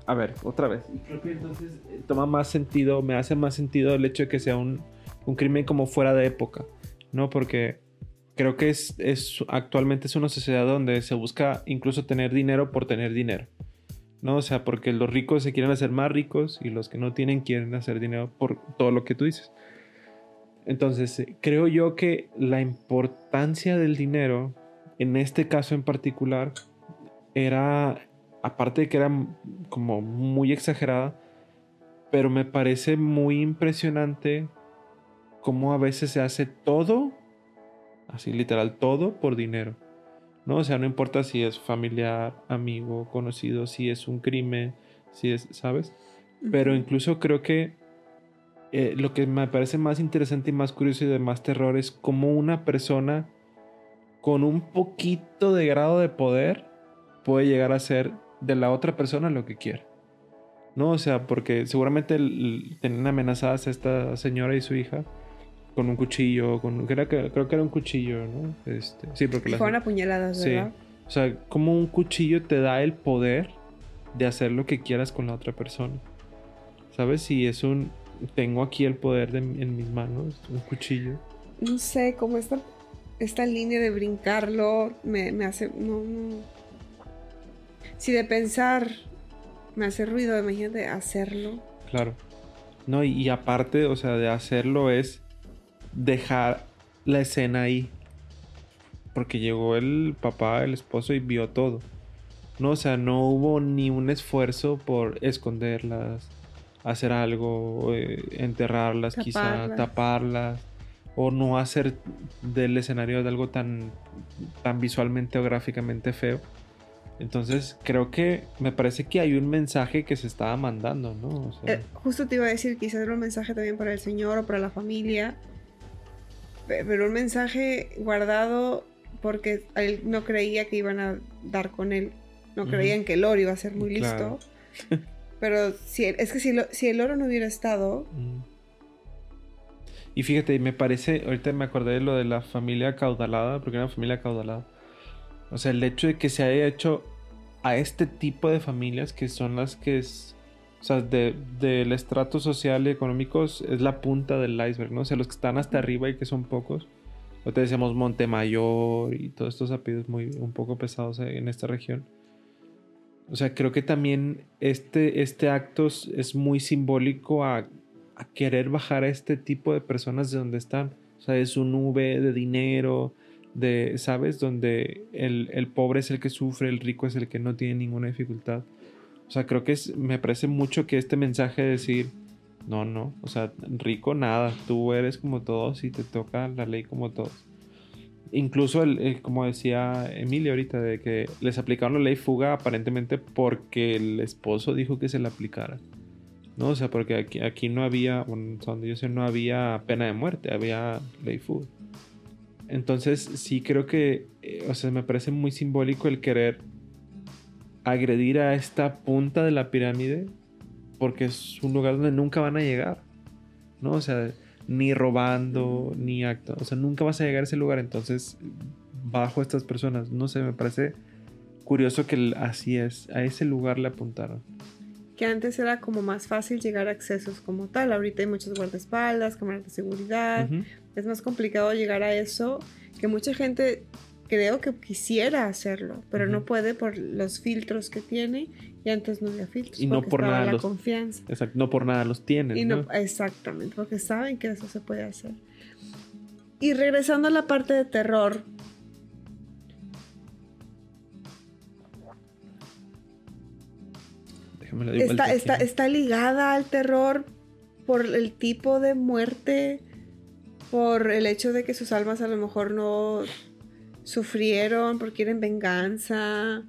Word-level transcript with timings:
A 0.07 0.15
ver, 0.15 0.35
otra 0.45 0.69
vez. 0.69 0.83
Creo 1.09 1.21
que 1.21 1.33
entonces 1.33 1.73
eh, 1.91 2.01
toma 2.07 2.27
más 2.27 2.47
sentido, 2.47 3.03
me 3.03 3.17
hace 3.17 3.35
más 3.35 3.57
sentido 3.57 3.93
el 3.97 4.05
hecho 4.05 4.23
de 4.23 4.29
que 4.29 4.39
sea 4.39 4.57
un, 4.57 4.83
un 5.25 5.35
crimen 5.35 5.65
como 5.65 5.89
fuera 5.89 6.15
de 6.15 6.27
época, 6.27 6.65
¿no? 7.11 7.29
Porque 7.29 7.81
creo 8.37 8.57
que 8.57 8.69
es, 8.71 8.95
es 8.99 9.45
actualmente 9.49 10.07
es 10.07 10.15
una 10.15 10.29
sociedad 10.29 10.65
donde 10.65 11.03
se 11.03 11.17
busca 11.17 11.65
incluso 11.67 12.07
tener 12.07 12.33
dinero 12.33 12.71
por 12.71 12.87
tener 12.87 13.13
dinero, 13.13 13.47
¿no? 14.23 14.37
O 14.37 14.43
sea, 14.43 14.65
porque 14.65 14.93
los 14.93 15.11
ricos 15.11 15.43
se 15.43 15.53
quieren 15.53 15.71
hacer 15.71 15.91
más 15.91 16.11
ricos 16.11 16.59
y 16.63 16.71
los 16.71 16.89
que 16.89 16.99
no 16.99 17.13
tienen 17.13 17.41
quieren 17.41 17.75
hacer 17.75 18.01
dinero 18.01 18.31
por 18.39 18.59
todo 18.77 18.91
lo 18.91 19.05
que 19.05 19.15
tú 19.15 19.25
dices. 19.25 19.53
Entonces, 20.67 21.21
eh, 21.21 21.37
creo 21.41 21.69
yo 21.69 21.95
que 21.95 22.29
la 22.37 22.61
importancia 22.61 23.79
del 23.79 23.97
dinero, 23.97 24.55
en 24.99 25.17
este 25.17 25.49
caso 25.49 25.75
en 25.75 25.83
particular, 25.83 26.53
era, 27.35 28.09
aparte 28.43 28.83
de 28.83 28.89
que 28.89 28.97
era 28.97 29.11
como 29.69 30.01
muy 30.01 30.53
exagerada, 30.53 31.21
pero 32.11 32.31
me 32.31 32.45
parece 32.45 32.97
muy 32.97 33.41
impresionante 33.41 34.49
cómo 35.41 35.73
a 35.73 35.79
veces 35.79 36.11
se 36.11 36.21
hace 36.21 36.47
todo, 36.47 37.13
así 38.09 38.33
literal, 38.33 38.77
todo 38.79 39.21
por 39.21 39.37
dinero. 39.37 39.77
¿No? 40.47 40.59
O 40.59 40.65
sea, 40.65 40.79
no 40.79 40.87
importa 40.87 41.25
si 41.25 41.43
es 41.43 41.59
familiar, 41.59 42.33
amigo, 42.49 43.09
conocido, 43.11 43.67
si 43.67 43.91
es 43.91 44.09
un 44.09 44.21
crimen, 44.21 44.75
si 45.11 45.33
es, 45.33 45.49
¿sabes? 45.51 45.93
Pero 46.51 46.75
incluso 46.75 47.19
creo 47.19 47.43
que 47.43 47.75
eh, 48.73 48.95
lo 48.97 49.13
que 49.13 49.27
me 49.27 49.49
parece 49.49 49.77
más 49.77 49.99
interesante 50.01 50.51
y 50.51 50.53
más 50.53 50.73
curioso 50.73 51.05
y 51.05 51.09
de 51.09 51.19
más 51.19 51.43
terror 51.43 51.77
es 51.77 51.91
cómo 51.91 52.33
una 52.33 52.65
persona 52.65 53.29
con 54.21 54.45
un 54.45 54.61
poquito 54.61 55.53
de 55.53 55.67
grado 55.67 55.99
de 55.99 56.09
poder 56.09 56.65
puede 57.25 57.47
llegar 57.47 57.73
a 57.73 57.79
ser 57.81 58.13
de 58.41 58.55
la 58.55 58.71
otra 58.71 58.97
persona 58.97 59.31
lo 59.31 59.45
que 59.45 59.57
quiere. 59.57 59.85
¿No? 60.77 60.91
O 60.91 60.99
sea, 60.99 61.27
porque 61.27 61.67
seguramente 61.67 62.19
tenían 62.81 63.07
amenazadas 63.07 63.67
a 63.67 63.71
esta 63.71 64.17
señora 64.17 64.55
y 64.55 64.61
su 64.61 64.75
hija 64.75 65.05
con 65.77 65.89
un 65.91 65.95
cuchillo, 65.97 66.61
con, 66.61 66.87
creo, 66.87 67.07
que, 67.09 67.31
creo 67.31 67.47
que 67.49 67.55
era 67.55 67.63
un 67.63 67.69
cuchillo, 67.69 68.27
¿no? 68.27 68.55
Este, 68.67 69.07
sí, 69.15 69.29
porque 69.29 69.51
las- 69.51 69.59
Fueron 69.59 69.77
apuñaladas, 69.77 70.43
Sí. 70.43 70.49
¿verdad? 70.51 70.73
o 71.07 71.11
sea, 71.11 71.37
como 71.49 71.73
un 71.79 71.87
cuchillo 71.87 72.43
te 72.43 72.59
da 72.61 72.83
el 72.83 72.93
poder 72.95 73.51
de 74.19 74.27
hacer 74.27 74.51
lo 74.51 74.67
que 74.67 74.81
quieras 74.81 75.13
con 75.13 75.29
la 75.29 75.35
otra 75.35 75.53
persona. 75.53 75.95
¿Sabes? 76.97 77.23
Si 77.23 77.47
es 77.47 77.63
un... 77.63 77.91
Tengo 78.35 78.63
aquí 78.63 78.87
el 78.87 78.97
poder 78.97 79.31
de- 79.31 79.39
en 79.39 79.77
mis 79.77 79.89
manos, 79.91 80.41
un 80.51 80.59
cuchillo. 80.61 81.13
No 81.61 81.79
sé, 81.79 82.17
como 82.19 82.39
esta, 82.39 82.59
esta 83.21 83.45
línea 83.47 83.79
de 83.79 83.91
brincarlo 83.91 84.93
me, 85.05 85.31
me 85.33 85.45
hace. 85.45 85.69
No, 85.69 86.03
no. 86.03 86.37
Si 87.99 88.13
de 88.13 88.25
pensar 88.25 88.89
me 89.75 89.87
hace 89.87 90.07
ruido, 90.07 90.39
imagínate 90.39 90.87
hacerlo. 90.87 91.59
Claro. 91.91 92.15
No, 92.87 93.05
y, 93.05 93.13
y 93.13 93.29
aparte, 93.29 93.85
o 93.87 93.97
sea, 93.97 94.13
de 94.17 94.29
hacerlo 94.29 94.91
es 94.91 95.21
dejar 95.97 96.65
la 97.05 97.21
escena 97.21 97.63
ahí. 97.63 97.89
Porque 99.15 99.39
llegó 99.41 99.77
el 99.77 100.15
papá, 100.21 100.63
el 100.63 100.75
esposo 100.75 101.15
y 101.15 101.21
vio 101.21 101.49
todo. 101.49 101.81
No, 102.59 102.71
o 102.71 102.77
sea, 102.77 102.97
no 102.97 103.29
hubo 103.29 103.61
ni 103.61 103.91
un 103.91 104.11
esfuerzo 104.11 104.79
por 104.79 105.19
esconderlas, 105.23 106.29
hacer 106.85 107.13
algo, 107.13 107.93
eh, 107.95 108.23
enterrarlas, 108.33 109.17
quizá 109.17 109.41
Taparlas. 109.43 109.77
taparlas, 109.77 110.61
o 111.17 111.31
no 111.31 111.59
hacer 111.59 111.95
del 112.43 112.77
escenario 112.77 113.23
de 113.23 113.29
algo 113.29 113.49
tan, 113.49 113.91
tan 114.63 114.81
visualmente 114.81 115.39
o 115.39 115.43
gráficamente 115.43 116.13
feo. 116.13 116.41
Entonces, 117.19 117.79
creo 117.83 118.11
que 118.11 118.45
me 118.61 118.73
parece 118.73 119.05
que 119.05 119.21
hay 119.21 119.35
un 119.35 119.49
mensaje 119.49 120.05
que 120.05 120.17
se 120.17 120.27
estaba 120.27 120.55
mandando, 120.59 121.15
¿no? 121.15 121.29
O 121.29 121.53
sea, 121.53 121.75
Eh, 121.75 121.81
justo 121.95 122.27
te 122.29 122.35
iba 122.35 122.45
a 122.45 122.49
decir, 122.49 122.77
quizás 122.79 123.01
era 123.01 123.15
un 123.15 123.21
mensaje 123.21 123.55
también 123.55 123.79
para 123.79 123.93
el 123.95 123.99
señor 123.99 124.37
o 124.37 124.47
para 124.47 124.59
la 124.59 124.69
familia. 124.69 125.37
Pe- 126.67 126.85
Pero 126.85 127.07
un 127.07 127.13
mensaje 127.13 127.91
guardado 127.99 128.85
porque 129.23 129.65
él 129.75 130.01
no 130.05 130.25
creía 130.25 130.67
que 130.67 130.77
iban 130.77 131.01
a 131.01 131.19
dar 131.43 131.71
con 131.71 131.93
él. 131.93 132.13
No 132.55 132.67
creían 132.67 133.05
que 133.05 133.15
el 133.15 133.25
oro 133.25 133.41
iba 133.41 133.53
a 133.53 133.57
ser 133.57 133.75
muy 133.75 133.95
Claro. 133.97 134.39
listo. 134.41 135.01
Pero 135.41 135.73
si, 135.85 136.05
es 136.07 136.33
que 136.33 136.41
si, 136.41 136.53
lo- 136.53 136.67
si 136.71 136.89
el 136.89 137.01
oro 137.01 137.17
no 137.17 137.27
hubiera 137.27 137.47
estado, 137.47 138.07
Mm. 138.13 138.41
Y 140.15 140.23
fíjate, 140.23 140.59
me 140.59 140.73
parece, 140.73 141.25
ahorita 141.27 141.53
me 141.53 141.67
acordé 141.67 141.93
de 141.95 142.01
lo 142.01 142.17
de 142.17 142.25
la 142.25 142.41
familia 142.41 142.89
acaudalada, 142.89 143.61
porque 143.61 143.77
era 143.77 143.85
una 143.85 143.95
familia 143.95 144.15
acaudalada. 144.15 144.67
O 145.51 145.59
sea, 145.59 145.73
el 145.73 145.83
hecho 145.85 146.07
de 146.07 146.17
que 146.17 146.31
se 146.31 146.43
haya 146.43 146.67
hecho 146.67 147.05
a 147.63 147.77
este 147.77 148.07
tipo 148.07 148.49
de 148.49 148.59
familias 148.61 149.13
que 149.13 149.29
son 149.29 149.57
las 149.57 149.77
que 149.77 149.99
es, 149.99 150.35
o 150.81 150.85
sea, 150.85 151.01
de- 151.01 151.35
del 151.61 151.93
estrato 151.93 152.39
social 152.41 152.87
y 152.87 152.91
económico 152.91 153.45
es 153.45 153.63
la 153.81 154.01
punta 154.01 154.39
del 154.39 154.53
iceberg, 154.55 154.93
¿no? 154.93 155.01
O 155.03 155.05
sea, 155.05 155.17
los 155.17 155.27
que 155.27 155.33
están 155.33 155.59
hasta 155.59 155.79
arriba 155.79 156.09
y 156.09 156.17
que 156.17 156.25
son 156.25 156.45
pocos. 156.45 156.87
Ahorita 157.45 157.61
decíamos 157.61 157.95
Montemayor 157.95 159.15
y 159.15 159.29
todos 159.31 159.55
estos 159.55 159.71
apellidos 159.71 160.09
muy, 160.09 160.31
un 160.39 160.53
poco 160.53 160.77
pesados 160.79 161.19
en 161.21 161.49
esta 161.49 161.67
región. 161.67 162.05
O 163.31 163.37
sea, 163.37 163.55
creo 163.55 163.73
que 163.73 163.83
también 163.83 164.43
este, 164.61 165.23
este 165.23 165.49
acto 165.49 165.87
es- 165.87 166.35
muy 166.35 166.61
simbólico 166.61 167.45
a, 167.45 167.67
a 168.17 168.25
querer 168.35 168.69
bajar 168.69 169.05
a 169.05 169.09
este 169.09 169.37
tipo 169.37 169.73
de 169.73 169.81
personas 169.81 170.31
de 170.31 170.39
donde 170.39 170.59
están. 170.59 170.93
O 171.19 171.23
sea, 171.23 171.37
es 171.37 171.57
un 171.57 171.73
nube 171.73 172.21
de 172.21 172.33
dinero, 172.33 173.13
de, 173.55 173.95
¿sabes? 173.99 174.39
Donde 174.39 175.03
el, 175.13 175.49
el, 175.53 175.67
pobre 175.67 176.01
es 176.01 176.11
el 176.11 176.21
que 176.21 176.31
sufre, 176.31 176.69
el 176.69 176.79
rico 176.79 177.07
es 177.07 177.17
el 177.17 177.27
que 177.29 177.39
no 177.39 177.55
tiene 177.57 177.75
ninguna 177.77 178.07
dificultad. 178.09 178.63
O 179.29 179.31
sea, 179.31 179.47
creo 179.47 179.65
que 179.65 179.73
es, 179.73 179.97
me 179.97 180.19
parece 180.19 180.47
mucho 180.47 180.87
que 180.87 180.99
este 180.99 181.17
mensaje 181.17 181.63
de 181.63 181.71
decir, 181.71 182.11
no, 182.67 182.85
no, 182.85 183.15
o 183.23 183.29
sea, 183.29 183.53
rico 183.59 184.15
nada, 184.15 184.53
tú 184.67 184.93
eres 184.93 185.19
como 185.19 185.43
todos 185.43 185.85
y 185.85 185.91
te 185.91 186.05
toca 186.05 186.49
la 186.49 186.67
ley 186.67 186.85
como 186.85 187.11
todos. 187.11 187.45
Incluso, 188.33 188.83
el, 188.83 189.23
como 189.23 189.45
decía 189.45 190.11
Emilia 190.13 190.53
ahorita, 190.53 190.81
de 190.81 191.01
que 191.01 191.27
les 191.41 191.59
aplicaron 191.59 191.95
la 191.95 192.01
ley 192.01 192.17
fuga 192.17 192.55
aparentemente 192.55 193.19
porque 193.19 193.95
el 193.97 194.21
esposo 194.21 194.75
dijo 194.75 194.99
que 194.99 195.09
se 195.09 195.19
la 195.19 195.29
aplicara. 195.29 195.79
¿No? 196.57 196.69
O 196.71 196.75
sea, 196.75 196.91
porque 196.91 197.17
aquí, 197.17 197.41
aquí 197.41 197.69
no 197.69 197.85
había, 197.85 198.25
donde 198.25 198.89
yo 198.89 198.97
sé, 198.97 199.09
no 199.09 199.25
había 199.25 199.83
pena 199.87 200.07
de 200.07 200.15
muerte, 200.15 200.53
había 200.55 201.01
ley 201.25 201.39
fuga. 201.39 201.67
Entonces, 202.69 203.21
sí 203.21 203.61
creo 203.61 203.87
que, 203.87 204.27
eh, 204.43 204.65
o 204.69 204.75
sea, 204.75 204.91
me 204.91 205.03
parece 205.03 205.31
muy 205.31 205.53
simbólico 205.53 206.09
el 206.09 206.21
querer 206.21 206.59
agredir 207.87 208.41
a 208.41 208.55
esta 208.55 208.97
punta 208.99 209.45
de 209.45 209.53
la 209.53 209.71
pirámide 209.71 210.27
porque 210.99 211.27
es 211.27 211.63
un 211.63 211.73
lugar 211.73 211.95
donde 211.95 212.11
nunca 212.11 212.41
van 212.41 212.57
a 212.57 212.61
llegar, 212.61 212.99
¿no? 213.81 213.93
O 213.93 214.01
sea, 214.01 214.33
ni 214.67 214.93
robando, 214.93 215.95
ni 215.97 216.25
acto, 216.25 216.57
o 216.59 216.65
sea, 216.65 216.77
nunca 216.77 217.05
vas 217.05 217.21
a 217.21 217.25
llegar 217.25 217.43
a 217.43 217.45
ese 217.45 217.57
lugar, 217.57 217.79
entonces, 217.79 218.39
bajo 219.05 219.41
estas 219.41 219.63
personas, 219.63 220.11
no 220.11 220.27
sé, 220.27 220.43
me 220.43 220.53
parece 220.53 220.95
curioso 221.63 222.09
que 222.09 222.35
así 222.37 222.77
es, 222.77 223.09
a 223.11 223.23
ese 223.23 223.45
lugar 223.45 223.79
le 223.79 223.87
apuntaron. 223.87 224.43
Que 225.17 225.27
antes 225.27 225.57
era 225.61 225.79
como 225.79 226.03
más 226.03 226.27
fácil 226.27 226.59
llegar 226.59 226.89
a 226.89 226.91
accesos 226.91 227.41
como 227.41 227.69
tal, 227.69 227.93
ahorita 227.93 228.23
hay 228.23 228.29
muchos 228.29 228.53
guardaespaldas, 228.55 229.37
cámaras 229.37 229.63
de 229.63 229.71
seguridad, 229.71 230.49
es 230.97 231.07
más 231.07 231.23
complicado 231.23 231.73
llegar 231.73 232.03
a 232.03 232.13
eso, 232.13 232.59
que 232.99 233.07
mucha 233.07 233.33
gente 233.33 233.85
creo 234.29 234.61
que 234.61 234.75
quisiera 234.75 235.47
hacerlo, 235.47 236.03
pero 236.11 236.27
no 236.27 236.45
puede 236.45 236.75
por 236.75 236.99
los 236.99 237.41
filtros 237.41 237.91
que 237.91 238.01
tiene 238.01 238.49
y 238.85 238.91
antes 238.91 239.23
no 239.23 239.31
había 239.31 239.47
filtros. 239.47 239.81
Y 239.81 239.87
no 239.87 240.03
por 240.03 240.23
nada 240.23 240.47
la 240.47 240.53
los, 240.53 240.63
confianza. 240.63 241.23
Exacto, 241.29 241.59
no 241.59 241.71
por 241.71 241.87
nada 241.87 242.05
los 242.05 242.25
tienen. 242.25 242.69
no, 242.69 242.87
Exactamente, 242.93 243.75
porque 243.75 243.99
saben 243.99 244.39
que 244.39 244.49
eso 244.49 244.69
se 244.69 244.81
puede 244.81 245.03
hacer. 245.03 245.33
Y 246.61 246.73
regresando 246.73 247.29
a 247.29 247.31
la 247.31 247.47
parte 247.47 247.75
de 247.75 247.85
terror. 247.85 248.43
está, 254.95 255.33
está, 255.33 255.55
está 255.57 255.89
ligada 255.89 256.55
al 256.55 256.67
terror 256.67 257.25
por 257.87 258.05
el 258.05 258.33
tipo 258.33 258.79
de 258.79 258.95
muerte, 258.95 259.81
por 260.71 261.11
el 261.11 261.27
hecho 261.27 261.53
de 261.53 261.65
que 261.65 261.73
sus 261.73 261.93
almas 261.93 262.21
a 262.21 262.29
lo 262.29 262.37
mejor 262.37 262.73
no 262.73 263.23
sufrieron, 264.07 264.99
porque 264.99 265.17
quieren 265.17 265.41
venganza. 265.41 266.63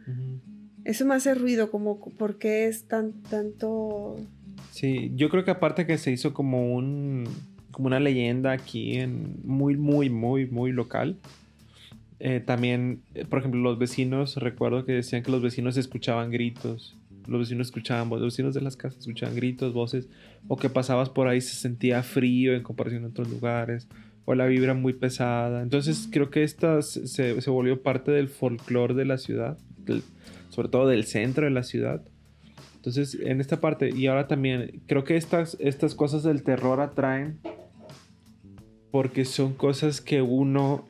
Eso 0.83 1.05
me 1.05 1.15
hace 1.15 1.35
ruido, 1.35 1.69
como 1.69 1.99
por 1.99 2.37
qué 2.37 2.67
es 2.67 2.87
tan 2.87 3.13
tanto. 3.23 4.15
Sí, 4.71 5.11
yo 5.15 5.29
creo 5.29 5.45
que 5.45 5.51
aparte 5.51 5.85
que 5.85 5.97
se 5.97 6.11
hizo 6.11 6.33
como 6.33 6.73
un 6.73 7.27
como 7.71 7.87
una 7.87 7.99
leyenda 7.99 8.53
aquí 8.53 8.95
en 8.97 9.39
muy 9.43 9.77
muy 9.77 10.09
muy 10.09 10.47
muy 10.47 10.71
local. 10.71 11.17
Eh, 12.19 12.41
también, 12.43 13.01
eh, 13.13 13.25
por 13.25 13.39
ejemplo, 13.39 13.61
los 13.61 13.77
vecinos, 13.77 14.37
recuerdo 14.37 14.85
que 14.85 14.93
decían 14.93 15.21
que 15.21 15.29
los 15.29 15.43
vecinos 15.43 15.77
escuchaban 15.77 16.31
gritos, 16.31 16.97
los 17.27 17.41
vecinos 17.41 17.67
escuchaban 17.67 18.09
voces, 18.09 18.23
los 18.23 18.33
vecinos 18.33 18.55
de 18.55 18.61
las 18.61 18.75
casas 18.75 19.01
escuchaban 19.01 19.35
gritos, 19.35 19.73
voces, 19.73 20.07
o 20.47 20.57
que 20.57 20.69
pasabas 20.69 21.09
por 21.09 21.27
ahí 21.27 21.41
se 21.41 21.55
sentía 21.55 22.01
frío 22.01 22.55
en 22.55 22.63
comparación 22.63 23.03
a 23.03 23.07
otros 23.09 23.29
lugares, 23.29 23.87
o 24.29 24.35
la 24.35 24.45
vibra 24.45 24.73
muy 24.73 24.91
pesada. 24.91 25.63
Entonces 25.63 26.09
creo 26.11 26.29
que 26.29 26.43
esta 26.43 26.81
se, 26.81 27.05
se 27.39 27.49
volvió 27.49 27.81
parte 27.81 28.11
del 28.11 28.27
folclore 28.27 28.93
de 28.93 29.05
la 29.05 29.17
ciudad, 29.17 29.57
sobre 30.49 30.67
todo 30.67 30.85
del 30.85 31.05
centro 31.05 31.45
de 31.45 31.51
la 31.51 31.63
ciudad. 31.63 32.01
Entonces 32.75 33.17
en 33.21 33.39
esta 33.39 33.61
parte, 33.61 33.89
y 33.89 34.07
ahora 34.07 34.27
también, 34.27 34.81
creo 34.85 35.05
que 35.05 35.15
estas, 35.15 35.55
estas 35.61 35.95
cosas 35.95 36.23
del 36.23 36.43
terror 36.43 36.81
atraen 36.81 37.39
porque 38.91 39.23
son 39.23 39.53
cosas 39.53 40.01
que 40.01 40.21
uno 40.21 40.85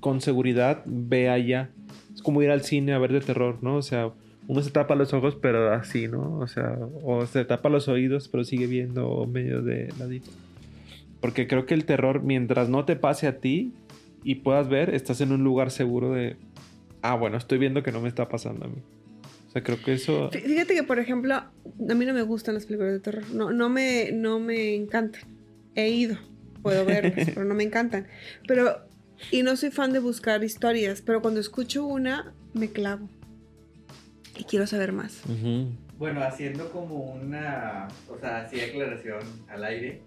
con 0.00 0.20
seguridad 0.20 0.82
ve 0.84 1.30
allá. 1.30 1.70
Es 2.14 2.20
como 2.20 2.42
ir 2.42 2.50
al 2.50 2.60
cine 2.60 2.92
a 2.92 2.98
ver 2.98 3.14
de 3.14 3.22
terror, 3.22 3.56
¿no? 3.62 3.76
O 3.76 3.82
sea, 3.82 4.12
uno 4.48 4.60
se 4.60 4.70
tapa 4.70 4.96
los 4.96 5.14
ojos, 5.14 5.38
pero 5.40 5.72
así, 5.72 6.08
¿no? 6.08 6.40
O 6.40 6.46
sea, 6.46 6.78
o 7.02 7.24
se 7.24 7.46
tapa 7.46 7.70
los 7.70 7.88
oídos, 7.88 8.28
pero 8.28 8.44
sigue 8.44 8.66
viendo 8.66 9.26
medio 9.26 9.62
de 9.62 9.90
ladito. 9.98 10.30
Porque 11.22 11.46
creo 11.46 11.66
que 11.66 11.74
el 11.74 11.86
terror, 11.86 12.22
mientras 12.22 12.68
no 12.68 12.84
te 12.84 12.96
pase 12.96 13.28
a 13.28 13.38
ti 13.38 13.72
y 14.24 14.34
puedas 14.34 14.68
ver, 14.68 14.92
estás 14.92 15.20
en 15.20 15.30
un 15.30 15.44
lugar 15.44 15.70
seguro 15.70 16.12
de, 16.12 16.36
ah, 17.00 17.14
bueno, 17.14 17.38
estoy 17.38 17.58
viendo 17.58 17.84
que 17.84 17.92
no 17.92 18.00
me 18.00 18.08
está 18.08 18.28
pasando 18.28 18.66
a 18.66 18.68
mí. 18.68 18.82
O 19.46 19.50
sea, 19.52 19.62
creo 19.62 19.80
que 19.80 19.92
eso... 19.92 20.30
Fíjate 20.32 20.74
que, 20.74 20.82
por 20.82 20.98
ejemplo, 20.98 21.34
a 21.34 21.50
mí 21.78 22.04
no 22.04 22.12
me 22.12 22.22
gustan 22.22 22.54
las 22.54 22.66
películas 22.66 22.94
de 22.94 23.00
terror. 23.00 23.24
No, 23.32 23.52
no, 23.52 23.68
me, 23.68 24.10
no 24.12 24.40
me 24.40 24.74
encantan. 24.74 25.22
He 25.76 25.90
ido, 25.90 26.18
puedo 26.60 26.84
ver, 26.84 27.12
pero 27.34 27.44
no 27.44 27.54
me 27.54 27.62
encantan. 27.62 28.08
Pero, 28.48 28.80
y 29.30 29.44
no 29.44 29.56
soy 29.56 29.70
fan 29.70 29.92
de 29.92 30.00
buscar 30.00 30.42
historias, 30.42 31.02
pero 31.02 31.22
cuando 31.22 31.38
escucho 31.38 31.86
una, 31.86 32.34
me 32.52 32.68
clavo. 32.72 33.08
Y 34.36 34.42
quiero 34.42 34.66
saber 34.66 34.90
más. 34.90 35.22
Bueno, 35.98 36.24
haciendo 36.24 36.68
como 36.72 37.12
una, 37.12 37.86
o 38.10 38.18
sea, 38.18 38.38
así 38.38 38.60
aclaración 38.60 39.20
al 39.48 39.62
aire 39.62 40.00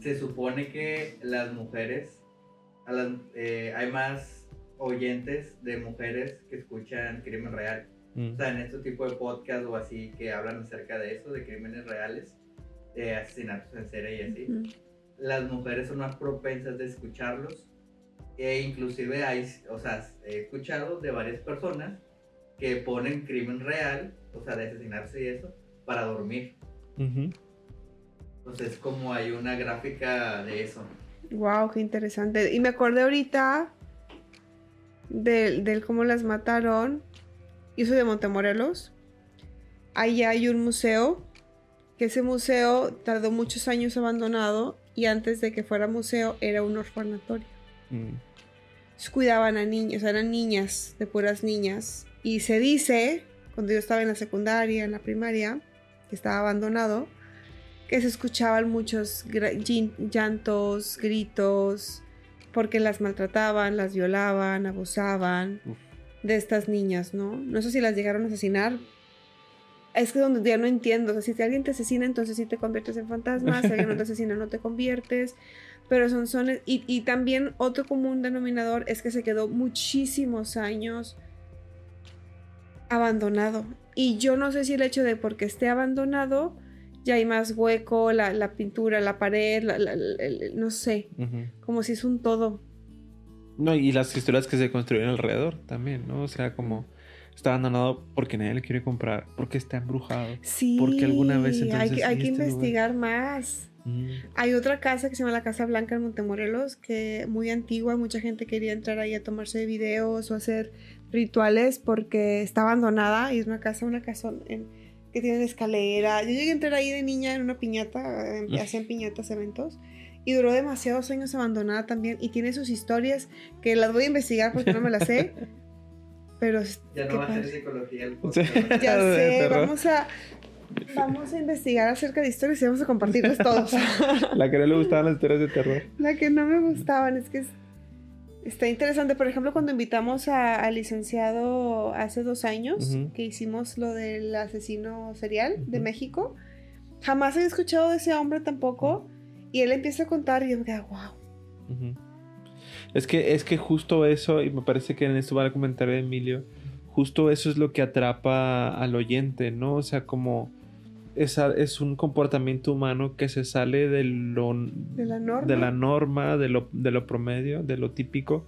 se 0.00 0.18
supone 0.18 0.68
que 0.68 1.18
las 1.22 1.52
mujeres, 1.52 2.22
eh, 3.34 3.72
hay 3.76 3.90
más 3.90 4.48
oyentes 4.78 5.62
de 5.62 5.78
mujeres 5.78 6.40
que 6.48 6.56
escuchan 6.56 7.22
crimen 7.22 7.52
real. 7.52 7.86
Mm. 8.14 8.34
O 8.34 8.36
sea, 8.36 8.50
en 8.50 8.58
este 8.58 8.78
tipo 8.78 9.08
de 9.08 9.16
podcast 9.16 9.66
o 9.66 9.76
así 9.76 10.12
que 10.16 10.32
hablan 10.32 10.62
acerca 10.62 10.98
de 10.98 11.16
eso, 11.16 11.30
de 11.30 11.44
crímenes 11.44 11.86
reales, 11.86 12.34
de 12.94 13.14
asesinatos 13.14 13.74
en 13.74 13.90
serie 13.90 14.16
y 14.16 14.30
así. 14.30 14.76
Las 15.18 15.50
mujeres 15.50 15.88
son 15.88 15.98
más 15.98 16.16
propensas 16.16 16.78
de 16.78 16.86
escucharlos. 16.86 17.68
E 18.36 18.60
inclusive 18.60 19.24
hay, 19.24 19.46
o 19.68 19.78
sea, 19.80 20.08
he 20.24 20.42
escuchado 20.42 21.00
de 21.00 21.10
varias 21.10 21.40
personas 21.40 22.00
que 22.56 22.76
ponen 22.76 23.26
crimen 23.26 23.60
real, 23.60 24.14
o 24.32 24.40
sea, 24.44 24.54
de 24.54 24.68
asesinarse 24.68 25.22
y 25.22 25.26
eso, 25.26 25.52
para 25.84 26.04
dormir. 26.04 26.54
Pues 28.48 28.60
es 28.62 28.76
como 28.78 29.12
hay 29.12 29.30
una 29.30 29.56
gráfica 29.56 30.42
de 30.42 30.62
eso. 30.62 30.82
Wow, 31.30 31.70
qué 31.70 31.80
interesante. 31.80 32.54
Y 32.54 32.60
me 32.60 32.70
acordé 32.70 33.02
ahorita 33.02 33.70
del, 35.10 35.84
cómo 35.84 36.04
las 36.04 36.22
mataron. 36.22 37.02
Yo 37.76 37.86
soy 37.86 37.96
de 37.96 38.04
Montemorelos. 38.04 38.92
Ahí 39.94 40.22
hay 40.22 40.48
un 40.48 40.64
museo. 40.64 41.22
Que 41.98 42.06
ese 42.06 42.22
museo 42.22 42.94
tardó 42.94 43.30
muchos 43.30 43.68
años 43.68 43.96
abandonado. 43.96 44.78
Y 44.94 45.06
antes 45.06 45.40
de 45.40 45.52
que 45.52 45.62
fuera 45.62 45.86
museo, 45.86 46.36
era 46.40 46.62
un 46.62 46.76
orfanatorio. 46.76 47.46
Mm. 47.90 48.14
cuidaban 49.12 49.56
a 49.56 49.64
niños, 49.64 50.02
eran 50.02 50.30
niñas, 50.30 50.96
de 50.98 51.06
puras 51.06 51.44
niñas. 51.44 52.06
Y 52.22 52.40
se 52.40 52.58
dice, 52.58 53.24
cuando 53.54 53.72
yo 53.72 53.78
estaba 53.78 54.02
en 54.02 54.08
la 54.08 54.14
secundaria, 54.14 54.84
en 54.84 54.92
la 54.92 54.98
primaria, 55.00 55.60
que 56.08 56.16
estaba 56.16 56.38
abandonado, 56.40 57.06
que 57.88 58.00
se 58.00 58.06
escuchaban 58.06 58.70
muchos 58.70 59.24
llantos, 60.10 60.98
gritos, 60.98 62.02
porque 62.52 62.80
las 62.80 63.00
maltrataban, 63.00 63.76
las 63.76 63.94
violaban, 63.94 64.66
abusaban 64.66 65.60
de 66.22 66.36
estas 66.36 66.68
niñas, 66.68 67.14
¿no? 67.14 67.36
No 67.36 67.62
sé 67.62 67.70
si 67.70 67.80
las 67.80 67.94
llegaron 67.94 68.24
a 68.24 68.26
asesinar. 68.26 68.78
Es 69.94 70.12
que 70.12 70.18
donde 70.18 70.48
ya 70.48 70.58
no 70.58 70.66
entiendo, 70.66 71.16
o 71.16 71.22
sea, 71.22 71.34
si 71.34 71.42
alguien 71.42 71.64
te 71.64 71.70
asesina, 71.70 72.04
entonces 72.04 72.36
sí 72.36 72.44
te 72.44 72.58
conviertes 72.58 72.96
en 72.98 73.08
fantasma, 73.08 73.62
si 73.62 73.68
alguien 73.68 73.88
no 73.88 73.96
te 73.96 74.02
asesina, 74.04 74.34
no 74.34 74.48
te 74.48 74.58
conviertes, 74.58 75.34
pero 75.88 76.10
son, 76.10 76.26
son, 76.26 76.50
y, 76.66 76.84
y 76.86 77.00
también 77.00 77.54
otro 77.56 77.86
común 77.86 78.20
denominador 78.20 78.84
es 78.86 79.00
que 79.00 79.10
se 79.10 79.22
quedó 79.22 79.48
muchísimos 79.48 80.58
años 80.58 81.16
abandonado. 82.90 83.64
Y 83.94 84.18
yo 84.18 84.36
no 84.36 84.52
sé 84.52 84.64
si 84.64 84.74
el 84.74 84.82
hecho 84.82 85.02
de 85.02 85.16
porque 85.16 85.46
esté 85.46 85.68
abandonado, 85.68 86.54
ya 87.08 87.14
hay 87.14 87.24
más 87.24 87.54
hueco, 87.56 88.12
la, 88.12 88.52
pintura, 88.52 89.00
la 89.00 89.18
pared, 89.18 89.64
no 90.54 90.70
sé, 90.70 91.08
como 91.60 91.82
si 91.82 91.92
es 91.92 92.04
un 92.04 92.20
todo. 92.20 92.60
No, 93.56 93.74
y 93.74 93.92
las 93.92 94.14
historias 94.14 94.46
que 94.46 94.58
se 94.58 94.70
construyen 94.70 95.08
alrededor 95.08 95.58
también, 95.66 96.06
¿no? 96.06 96.22
O 96.22 96.28
sea, 96.28 96.54
como 96.54 96.84
está 97.34 97.50
abandonado 97.50 98.04
porque 98.14 98.36
nadie 98.36 98.52
le 98.52 98.60
quiere 98.60 98.82
comprar, 98.82 99.26
porque 99.38 99.56
está 99.56 99.78
embrujado. 99.78 100.36
Sí, 100.42 100.76
porque 100.78 101.06
alguna 101.06 101.38
vez 101.38 101.62
hay, 101.62 101.90
que, 101.90 102.04
hay 102.04 102.18
que 102.18 102.28
este 102.28 102.42
investigar 102.42 102.94
más. 102.94 103.70
Hay 104.34 104.52
otra 104.52 104.80
casa 104.80 105.08
que 105.08 105.16
se 105.16 105.22
llama 105.22 105.32
la 105.32 105.42
Casa 105.42 105.64
Blanca 105.64 105.94
en 105.94 106.02
Montemorelos, 106.02 106.76
que 106.76 107.24
muy 107.26 107.48
antigua, 107.48 107.96
mucha 107.96 108.20
gente 108.20 108.44
quería 108.44 108.74
entrar 108.74 108.98
ahí 108.98 109.14
a 109.14 109.22
tomarse 109.22 109.64
videos 109.64 110.30
o 110.30 110.34
hacer 110.34 110.72
rituales 111.10 111.78
porque 111.78 112.42
está 112.42 112.60
abandonada 112.60 113.32
y 113.32 113.38
es 113.38 113.46
una 113.46 113.60
casa, 113.60 113.86
una 113.86 114.02
casa 114.02 114.30
en, 114.46 114.68
que 115.18 115.22
tienen 115.22 115.42
escalera. 115.42 116.22
Yo 116.22 116.28
llegué 116.30 116.50
a 116.50 116.52
entrar 116.52 116.74
ahí 116.74 116.90
de 116.90 117.02
niña 117.02 117.34
en 117.34 117.42
una 117.42 117.58
piñata, 117.58 118.00
eh, 118.38 118.46
hacían 118.60 118.84
piñatas, 118.86 119.30
eventos. 119.30 119.78
Y 120.24 120.34
duró 120.34 120.52
demasiados 120.52 121.10
años 121.10 121.34
abandonada 121.34 121.86
también. 121.86 122.18
Y 122.20 122.30
tiene 122.30 122.52
sus 122.52 122.68
historias 122.68 123.28
que 123.62 123.76
las 123.76 123.92
voy 123.92 124.04
a 124.04 124.06
investigar 124.08 124.52
porque 124.52 124.72
no 124.72 124.80
me 124.80 124.90
las 124.90 125.04
sé. 125.06 125.32
Pero. 126.40 126.62
Ya 126.94 127.06
no 127.06 127.18
va 127.18 127.24
a 127.26 127.34
ser 127.34 127.46
psicología 127.48 128.04
el 128.04 128.18
Sí. 128.32 128.40
Ya 128.82 128.96
sé, 129.14 129.48
vamos 129.50 129.86
a. 129.86 130.06
Vamos 130.94 131.32
a 131.32 131.38
investigar 131.38 131.88
acerca 131.88 132.20
de 132.20 132.28
historias 132.28 132.60
y 132.60 132.66
vamos 132.66 132.82
a 132.82 132.84
compartirlas 132.86 133.38
todos. 133.38 133.72
La 134.34 134.50
que 134.50 134.58
no 134.58 134.66
le 134.66 134.76
gustaban 134.76 135.06
las 135.06 135.14
historias 135.14 135.40
de 135.40 135.48
terror. 135.48 135.82
La 135.98 136.14
que 136.14 136.28
no 136.30 136.44
me 136.44 136.60
gustaban 136.60 137.16
es 137.16 137.30
que 137.30 137.38
es- 137.38 137.48
está 138.48 138.68
interesante. 138.68 139.14
Por 139.14 139.28
ejemplo, 139.28 139.52
cuando 139.52 139.72
invitamos 139.72 140.28
al 140.28 140.74
licenciado 140.74 141.92
hace 141.94 142.22
dos 142.22 142.44
años, 142.44 142.96
que 143.14 143.24
hicimos 143.24 143.78
lo 143.78 143.92
del 143.94 144.34
asesino 144.34 145.14
serial 145.14 145.64
de. 145.66 145.80
México, 145.80 146.34
jamás 147.00 147.36
había 147.36 147.46
escuchado 147.46 147.90
de 147.90 147.96
ese 147.96 148.14
hombre 148.14 148.40
tampoco. 148.40 149.06
Y 149.50 149.62
él 149.62 149.72
empieza 149.72 150.02
a 150.02 150.06
contar 150.06 150.42
y 150.42 150.50
yo 150.50 150.58
me 150.58 150.64
quedo, 150.64 150.86
wow. 150.88 151.94
Es 152.92 153.06
que, 153.06 153.34
es 153.34 153.44
que 153.44 153.56
justo 153.56 154.04
eso, 154.04 154.42
y 154.42 154.50
me 154.50 154.62
parece 154.62 154.94
que 154.94 155.06
en 155.06 155.16
esto 155.16 155.34
va 155.34 155.46
a 155.46 155.52
comentar 155.52 155.88
Emilio, 155.88 156.44
justo 156.88 157.30
eso 157.30 157.48
es 157.48 157.56
lo 157.56 157.72
que 157.72 157.80
atrapa 157.80 158.68
al 158.68 158.94
oyente, 158.94 159.50
¿no? 159.50 159.74
O 159.76 159.82
sea, 159.82 160.04
como 160.04 160.50
esa, 161.22 161.52
es 161.54 161.80
un 161.80 161.96
comportamiento 161.96 162.72
humano 162.72 163.16
que 163.16 163.28
se 163.28 163.44
sale 163.44 163.88
de 163.88 164.04
lo, 164.04 164.52
De 164.94 165.04
la 165.06 165.18
norma. 165.18 165.46
de 165.46 165.56
la 165.56 165.70
norma, 165.70 166.36
de 166.36 166.48
lo, 166.48 166.68
de 166.72 166.90
lo 166.90 167.06
promedio, 167.06 167.62
de 167.62 167.76
lo 167.76 167.90
típico, 167.90 168.46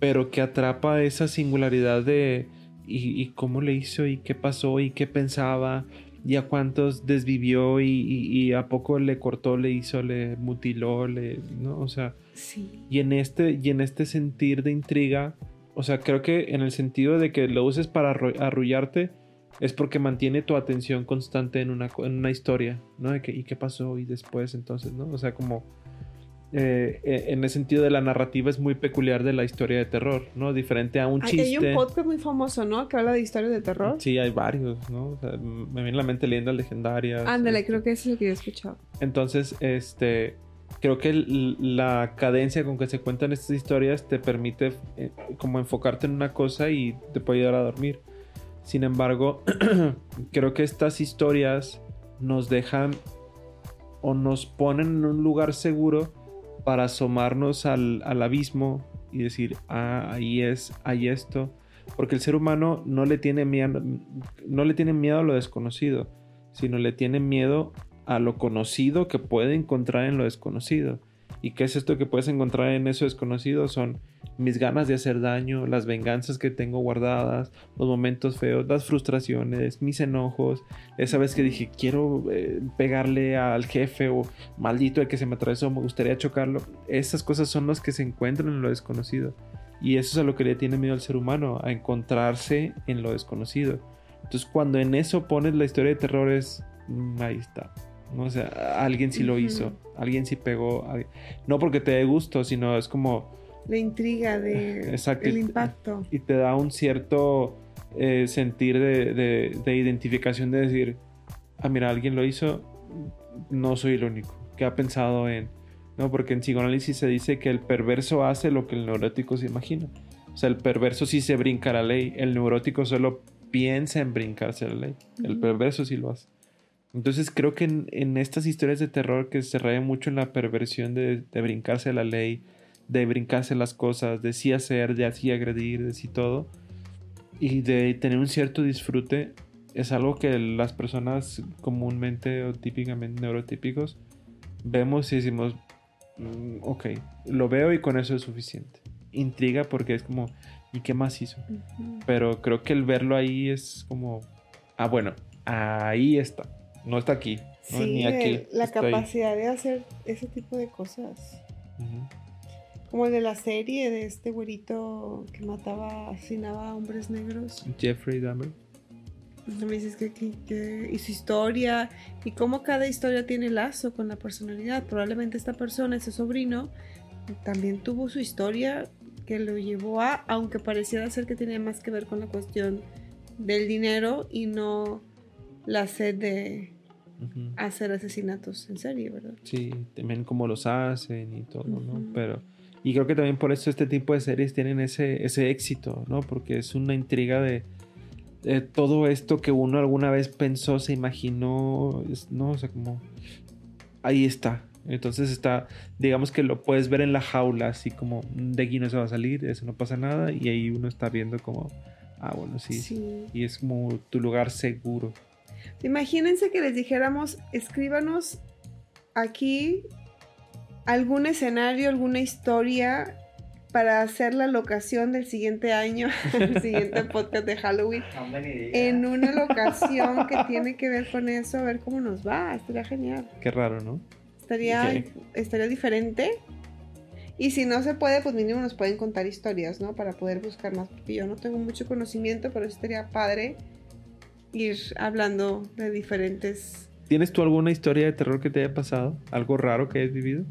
pero 0.00 0.30
que 0.30 0.40
atrapa 0.40 1.02
esa 1.02 1.28
singularidad 1.28 2.02
de 2.02 2.46
y, 2.86 3.20
y 3.20 3.28
cómo 3.34 3.60
le 3.62 3.72
hizo 3.72 4.06
y 4.06 4.18
qué 4.18 4.34
pasó 4.34 4.78
y 4.80 4.90
qué 4.90 5.06
pensaba 5.06 5.84
y 6.26 6.36
a 6.36 6.42
cuántos 6.48 7.06
desvivió 7.06 7.80
y, 7.80 7.86
y- 7.90 8.26
y 8.42 8.52
a 8.52 8.68
poco 8.68 8.98
le 8.98 9.18
cortó, 9.18 9.56
le 9.56 9.70
hizo, 9.70 10.02
le 10.02 10.36
mutiló, 10.36 11.06
le, 11.06 11.38
¿no? 11.60 11.78
O 11.78 11.88
sea, 11.88 12.14
Sí. 12.34 12.68
y 12.90 12.98
en 12.98 13.12
este 13.12 13.58
y 13.62 13.70
en 13.70 13.80
este 13.80 14.06
sentir 14.06 14.62
de 14.62 14.70
intriga, 14.72 15.34
o 15.74 15.82
sea, 15.82 16.00
creo 16.00 16.20
que 16.22 16.54
en 16.54 16.62
el 16.62 16.70
sentido 16.72 17.18
de 17.18 17.30
que 17.32 17.46
lo 17.48 17.64
uses 17.64 17.86
para 17.88 18.12
arru- 18.14 18.38
arrullarte 18.40 19.10
es 19.60 19.72
porque 19.72 19.98
mantiene 19.98 20.42
tu 20.42 20.56
atención 20.56 21.04
constante 21.04 21.60
en 21.60 21.70
una, 21.70 21.88
en 21.98 22.18
una 22.18 22.30
historia, 22.30 22.80
¿no? 22.98 23.12
De 23.12 23.22
que, 23.22 23.32
¿Y 23.32 23.44
qué 23.44 23.56
pasó? 23.56 23.98
Y 23.98 24.04
después, 24.04 24.54
entonces, 24.54 24.92
¿no? 24.92 25.06
O 25.12 25.18
sea, 25.18 25.34
como 25.34 25.64
eh, 26.56 27.00
eh, 27.02 27.24
en 27.28 27.42
el 27.42 27.50
sentido 27.50 27.82
de 27.82 27.90
la 27.90 28.00
narrativa 28.00 28.48
es 28.48 28.60
muy 28.60 28.76
peculiar 28.76 29.24
de 29.24 29.32
la 29.32 29.42
historia 29.42 29.76
de 29.78 29.86
terror, 29.86 30.28
¿no? 30.36 30.52
Diferente 30.52 31.00
a 31.00 31.08
un 31.08 31.20
Hay, 31.24 31.30
chiste. 31.30 31.58
hay 31.58 31.72
un 31.72 31.74
podcast 31.74 32.06
muy 32.06 32.18
famoso, 32.18 32.64
¿no? 32.64 32.88
Que 32.88 32.96
habla 32.96 33.12
de 33.12 33.20
historias 33.20 33.50
de 33.50 33.60
terror. 33.60 33.96
Sí, 33.98 34.18
hay 34.18 34.30
varios, 34.30 34.88
¿no? 34.88 35.08
O 35.08 35.18
sea, 35.20 35.32
me 35.36 35.82
viene 35.82 35.98
a 35.98 36.02
la 36.02 36.02
mente 36.04 36.28
leyendas 36.28 36.54
legendarias. 36.54 37.26
Ándale, 37.26 37.58
este, 37.58 37.70
creo 37.72 37.82
que 37.82 37.90
eso 37.90 38.08
es 38.08 38.14
lo 38.14 38.18
que 38.18 38.26
yo 38.26 38.30
he 38.30 38.34
escuchado. 38.34 38.78
entonces, 39.00 39.56
este, 39.58 40.36
creo 40.80 40.98
que 40.98 41.12
la 41.12 42.12
cadencia 42.14 42.62
con 42.62 42.78
que 42.78 42.86
se 42.86 43.00
cuentan 43.00 43.32
estas 43.32 43.50
historias 43.50 44.06
te 44.06 44.20
permite 44.20 44.74
eh, 44.96 45.10
como 45.38 45.58
enfocarte 45.58 46.06
en 46.06 46.12
una 46.12 46.32
cosa 46.32 46.70
y 46.70 46.94
te 47.12 47.18
puede 47.18 47.40
ayudar 47.40 47.54
a 47.56 47.62
dormir. 47.64 47.98
Sin 48.64 48.82
embargo, 48.82 49.44
creo 50.32 50.54
que 50.54 50.62
estas 50.62 51.00
historias 51.00 51.80
nos 52.18 52.48
dejan 52.48 52.92
o 54.02 54.14
nos 54.14 54.46
ponen 54.46 54.88
en 54.88 55.04
un 55.04 55.22
lugar 55.22 55.54
seguro 55.54 56.12
para 56.64 56.84
asomarnos 56.84 57.66
al, 57.66 58.02
al 58.04 58.22
abismo 58.22 58.84
y 59.12 59.22
decir, 59.22 59.56
ah, 59.68 60.08
ahí 60.10 60.42
es, 60.42 60.72
hay 60.82 61.08
esto. 61.08 61.50
Porque 61.96 62.14
el 62.14 62.20
ser 62.20 62.34
humano 62.34 62.82
no 62.86 63.04
le 63.04 63.18
tiene 63.18 63.44
miedo, 63.44 63.80
no 64.46 64.64
le 64.64 64.74
tiene 64.74 64.94
miedo 64.94 65.18
a 65.18 65.22
lo 65.22 65.34
desconocido, 65.34 66.08
sino 66.52 66.78
le 66.78 66.92
tiene 66.92 67.20
miedo 67.20 67.72
a 68.06 68.18
lo 68.18 68.38
conocido 68.38 69.06
que 69.06 69.18
puede 69.18 69.54
encontrar 69.54 70.06
en 70.06 70.16
lo 70.16 70.24
desconocido. 70.24 71.00
¿Y 71.44 71.50
qué 71.50 71.64
es 71.64 71.76
esto 71.76 71.98
que 71.98 72.06
puedes 72.06 72.26
encontrar 72.28 72.70
en 72.70 72.88
eso 72.88 73.04
desconocido? 73.04 73.68
Son 73.68 73.98
mis 74.38 74.56
ganas 74.56 74.88
de 74.88 74.94
hacer 74.94 75.20
daño, 75.20 75.66
las 75.66 75.84
venganzas 75.84 76.38
que 76.38 76.50
tengo 76.50 76.78
guardadas, 76.78 77.52
los 77.76 77.86
momentos 77.86 78.38
feos, 78.38 78.66
las 78.66 78.86
frustraciones, 78.86 79.82
mis 79.82 80.00
enojos, 80.00 80.64
esa 80.96 81.18
vez 81.18 81.34
que 81.34 81.42
dije 81.42 81.70
quiero 81.76 82.24
eh, 82.30 82.62
pegarle 82.78 83.36
al 83.36 83.66
jefe 83.66 84.08
o 84.08 84.22
maldito 84.56 85.02
el 85.02 85.06
que 85.06 85.18
se 85.18 85.26
me 85.26 85.34
atravesó, 85.34 85.68
me 85.68 85.82
gustaría 85.82 86.16
chocarlo. 86.16 86.62
Esas 86.88 87.22
cosas 87.22 87.50
son 87.50 87.66
las 87.66 87.82
que 87.82 87.92
se 87.92 88.02
encuentran 88.02 88.48
en 88.48 88.62
lo 88.62 88.70
desconocido. 88.70 89.34
Y 89.82 89.98
eso 89.98 90.12
es 90.12 90.24
a 90.24 90.26
lo 90.26 90.36
que 90.36 90.44
le 90.44 90.54
tiene 90.54 90.78
miedo 90.78 90.94
al 90.94 91.02
ser 91.02 91.14
humano, 91.14 91.60
a 91.62 91.72
encontrarse 91.72 92.72
en 92.86 93.02
lo 93.02 93.12
desconocido. 93.12 93.80
Entonces 94.22 94.48
cuando 94.50 94.78
en 94.78 94.94
eso 94.94 95.28
pones 95.28 95.54
la 95.54 95.66
historia 95.66 95.90
de 95.90 96.00
terror 96.00 96.32
es, 96.32 96.64
mm, 96.88 97.20
ahí 97.20 97.36
está. 97.36 97.70
¿No? 98.14 98.24
O 98.24 98.30
sea, 98.30 98.48
alguien 98.84 99.12
sí 99.12 99.22
lo 99.22 99.38
hizo, 99.38 99.72
alguien 99.96 100.26
sí 100.26 100.36
pegó. 100.36 100.84
alguien- 100.88 101.08
No 101.46 101.58
porque 101.58 101.80
te 101.80 101.90
dé 101.92 102.04
gusto, 102.04 102.44
sino 102.44 102.76
es 102.78 102.88
como... 102.88 103.32
La 103.68 103.76
intriga 103.78 104.38
de 104.38 104.80
Exacto. 104.90 105.28
el 105.28 105.38
impacto. 105.38 106.02
Y 106.10 106.18
te 106.18 106.34
da 106.36 106.54
un 106.54 106.70
cierto 106.70 107.56
eh, 107.98 108.26
sentir 108.28 108.78
de, 108.78 109.14
de- 109.14 109.58
de 109.64 109.76
identificación 109.76 110.50
de 110.50 110.60
decir, 110.60 110.96
ah, 111.58 111.68
mira, 111.68 111.90
alguien 111.90 112.14
lo 112.16 112.24
hizo, 112.24 112.62
no 113.50 113.76
soy 113.76 113.94
el 113.94 114.04
único 114.04 114.34
que 114.56 114.64
ha 114.64 114.74
pensado 114.74 115.28
en... 115.28 115.48
¿no? 115.96 116.10
Porque 116.10 116.32
en 116.32 116.40
psicoanálisis 116.40 116.96
se 116.96 117.06
dice 117.06 117.38
que 117.38 117.50
el 117.50 117.60
perverso 117.60 118.24
hace 118.24 118.50
lo 118.50 118.66
que 118.66 118.74
el 118.74 118.84
neurótico 118.86 119.36
se 119.36 119.46
imagina. 119.46 119.86
O 120.32 120.36
sea, 120.36 120.48
el 120.48 120.56
perverso 120.56 121.06
sí 121.06 121.20
se 121.20 121.36
brinca 121.36 121.72
la 121.72 121.84
ley, 121.84 122.12
el 122.16 122.34
neurótico 122.34 122.84
solo 122.84 123.22
piensa 123.52 124.00
en 124.00 124.12
brincarse 124.12 124.66
la 124.68 124.74
ley. 124.74 124.94
El 125.22 125.38
perverso 125.38 125.84
sí 125.84 125.96
lo 125.96 126.10
hace. 126.10 126.26
Entonces 126.94 127.30
creo 127.30 127.54
que 127.54 127.64
en, 127.64 127.86
en 127.90 128.16
estas 128.16 128.46
historias 128.46 128.78
de 128.78 128.88
terror 128.88 129.28
que 129.28 129.42
se 129.42 129.58
rayan 129.58 129.84
mucho 129.84 130.10
en 130.10 130.16
la 130.16 130.32
perversión 130.32 130.94
de, 130.94 131.24
de 131.30 131.42
brincarse 131.42 131.92
la 131.92 132.04
ley, 132.04 132.42
de 132.88 133.04
brincarse 133.04 133.54
las 133.56 133.74
cosas, 133.74 134.22
de 134.22 134.32
sí 134.32 134.52
hacer, 134.52 134.94
de 134.94 135.04
así 135.06 135.32
agredir, 135.32 135.84
de 135.84 135.92
sí 135.92 136.06
todo, 136.06 136.46
y 137.40 137.62
de 137.62 137.94
tener 137.94 138.18
un 138.18 138.28
cierto 138.28 138.62
disfrute, 138.62 139.32
es 139.74 139.90
algo 139.90 140.14
que 140.14 140.38
las 140.38 140.72
personas 140.72 141.42
comúnmente 141.60 142.44
o 142.44 142.52
típicamente 142.52 143.20
neurotípicos 143.20 143.98
vemos 144.62 145.12
y 145.12 145.16
decimos, 145.16 145.56
"Mm, 146.16 146.58
ok, 146.62 146.86
lo 147.26 147.48
veo 147.48 147.72
y 147.72 147.80
con 147.80 147.98
eso 147.98 148.14
es 148.14 148.22
suficiente. 148.22 148.80
Intriga 149.10 149.64
porque 149.64 149.94
es 149.94 150.04
como, 150.04 150.26
¿y 150.72 150.80
qué 150.80 150.94
más 150.94 151.20
hizo? 151.22 151.40
Ujú. 151.48 151.98
Pero 152.06 152.40
creo 152.40 152.62
que 152.62 152.72
el 152.72 152.84
verlo 152.84 153.16
ahí 153.16 153.50
es 153.50 153.84
como, 153.88 154.20
ah, 154.76 154.86
bueno, 154.86 155.12
ahí 155.44 156.18
está, 156.18 156.48
no 156.84 156.98
está 156.98 157.12
aquí, 157.12 157.36
no, 157.70 157.78
Sí, 157.78 157.84
ni 157.86 158.06
aquí. 158.06 158.46
la 158.52 158.64
ahí. 158.64 158.70
capacidad 158.70 159.34
de 159.36 159.46
hacer 159.48 159.84
ese 160.04 160.26
tipo 160.26 160.56
de 160.56 160.68
cosas. 160.68 161.40
Como 162.90 163.06
el 163.06 163.12
de 163.12 163.20
la 163.20 163.34
serie 163.34 163.90
de 163.90 164.04
este 164.04 164.30
güerito 164.30 165.24
que 165.32 165.44
mataba, 165.44 166.10
asesinaba 166.10 166.68
a 166.70 166.74
hombres 166.76 167.10
negros. 167.10 167.64
Jeffrey 167.78 168.20
Dahmer. 168.20 168.50
Me 169.46 169.66
dices 169.72 169.96
que, 169.96 170.12
que- 170.12 170.32
que- 170.46 170.88
y 170.92 170.98
su 170.98 171.10
historia 171.10 171.90
y 172.24 172.30
cómo 172.30 172.62
cada 172.62 172.86
historia 172.86 173.26
tiene 173.26 173.50
lazo 173.50 173.92
con 173.94 174.08
la 174.08 174.16
personalidad. 174.16 174.84
Probablemente 174.84 175.36
esta 175.36 175.52
persona, 175.54 175.96
ese 175.96 176.12
sobrino, 176.12 176.70
también 177.44 177.80
tuvo 177.82 178.08
su 178.08 178.20
historia 178.20 178.88
que 179.26 179.38
lo 179.38 179.58
llevó 179.58 180.00
a, 180.00 180.14
aunque 180.28 180.58
pareciera 180.60 181.10
ser 181.10 181.26
que 181.26 181.34
tenía 181.34 181.58
más 181.58 181.80
que 181.80 181.90
ver 181.90 182.06
con 182.06 182.20
la 182.20 182.26
cuestión 182.26 182.82
del 183.38 183.66
dinero 183.66 184.28
y 184.30 184.46
no 184.46 185.02
la 185.66 185.86
sed 185.88 186.14
de 186.14 186.73
Hacer 187.56 187.92
asesinatos 187.92 188.68
en 188.68 188.78
serie, 188.78 189.10
¿verdad? 189.10 189.34
Sí, 189.44 189.70
también 189.94 190.24
cómo 190.24 190.46
los 190.46 190.66
hacen 190.66 191.32
y 191.32 191.42
todo, 191.42 191.64
¿no? 191.64 192.12
Pero, 192.12 192.42
y 192.82 192.92
creo 192.92 193.06
que 193.06 193.14
también 193.14 193.36
por 193.36 193.52
eso 193.52 193.70
este 193.70 193.86
tipo 193.86 194.12
de 194.12 194.20
series 194.20 194.52
tienen 194.52 194.80
ese, 194.80 195.24
ese 195.24 195.50
éxito, 195.50 196.04
¿no? 196.08 196.20
Porque 196.20 196.58
es 196.58 196.74
una 196.74 196.94
intriga 196.94 197.40
de, 197.40 197.62
de 198.42 198.60
todo 198.60 199.06
esto 199.06 199.40
que 199.40 199.52
uno 199.52 199.78
alguna 199.78 200.10
vez 200.10 200.28
pensó, 200.28 200.78
se 200.78 200.92
imaginó, 200.92 202.04
¿no? 202.30 202.50
O 202.50 202.58
sea, 202.58 202.68
como, 202.68 203.00
ahí 204.02 204.24
está. 204.24 204.62
Entonces 204.86 205.30
está, 205.30 205.66
digamos 205.98 206.30
que 206.30 206.42
lo 206.42 206.62
puedes 206.62 206.88
ver 206.88 207.00
en 207.00 207.12
la 207.12 207.22
jaula, 207.22 207.68
así 207.68 207.90
como, 207.90 208.20
de 208.34 208.62
aquí 208.62 208.78
no 208.78 208.90
se 208.90 208.98
va 208.98 209.04
a 209.04 209.08
salir, 209.08 209.44
eso 209.46 209.64
no 209.64 209.72
pasa 209.72 209.96
nada, 209.96 210.30
y 210.30 210.48
ahí 210.48 210.70
uno 210.70 210.88
está 210.88 211.08
viendo 211.08 211.38
como, 211.38 211.70
ah, 212.20 212.34
bueno, 212.36 212.58
sí. 212.58 212.74
Sí. 212.74 213.24
Y 213.32 213.44
es 213.44 213.58
como 213.58 213.98
tu 214.10 214.20
lugar 214.20 214.50
seguro. 214.50 215.12
Imagínense 215.82 216.50
que 216.50 216.60
les 216.60 216.74
dijéramos, 216.74 217.38
escríbanos 217.52 218.40
aquí 219.14 219.84
algún 220.86 221.26
escenario, 221.26 221.88
alguna 221.88 222.20
historia 222.20 223.16
para 223.72 224.02
hacer 224.02 224.34
la 224.34 224.46
locación 224.46 225.10
del 225.10 225.26
siguiente 225.26 225.72
año, 225.72 226.08
el 226.38 226.62
siguiente 226.62 227.04
podcast 227.04 227.44
de 227.44 227.56
Halloween, 227.56 228.04
en 228.72 229.04
una 229.04 229.32
locación 229.32 230.28
que 230.28 230.36
tiene 230.46 230.76
que 230.76 230.88
ver 230.88 231.10
con 231.10 231.28
eso, 231.28 231.58
a 231.58 231.62
ver 231.62 231.80
cómo 231.80 232.00
nos 232.00 232.26
va, 232.26 232.54
estaría 232.54 232.84
genial, 232.84 233.28
Qué 233.40 233.50
raro, 233.50 233.80
¿no? 233.80 234.00
estaría, 234.40 235.04
estaría 235.34 235.66
diferente. 235.66 236.30
Y 237.36 237.50
si 237.50 237.64
no 237.64 237.82
se 237.82 237.94
puede, 237.94 238.22
pues 238.22 238.34
mínimo 238.34 238.60
nos 238.60 238.74
pueden 238.74 238.96
contar 238.96 239.26
historias, 239.26 239.80
¿no? 239.80 239.96
Para 239.96 240.12
poder 240.12 240.38
buscar 240.38 240.76
más, 240.76 240.88
porque 240.88 241.14
yo 241.14 241.26
no 241.26 241.34
tengo 241.34 241.58
mucho 241.58 241.84
conocimiento, 241.86 242.52
pero 242.52 242.66
estaría 242.66 243.08
padre 243.08 243.56
ir 244.54 244.78
hablando 244.96 245.62
de 245.76 245.90
diferentes... 245.90 246.88
¿Tienes 247.08 247.32
tú 247.32 247.42
alguna 247.42 247.70
historia 247.70 248.06
de 248.06 248.12
terror 248.12 248.40
que 248.40 248.48
te 248.50 248.60
haya 248.64 248.72
pasado? 248.72 249.18
¿Algo 249.30 249.56
raro 249.58 249.88
que 249.90 249.98
hayas 250.00 250.12
vivido? 250.12 250.44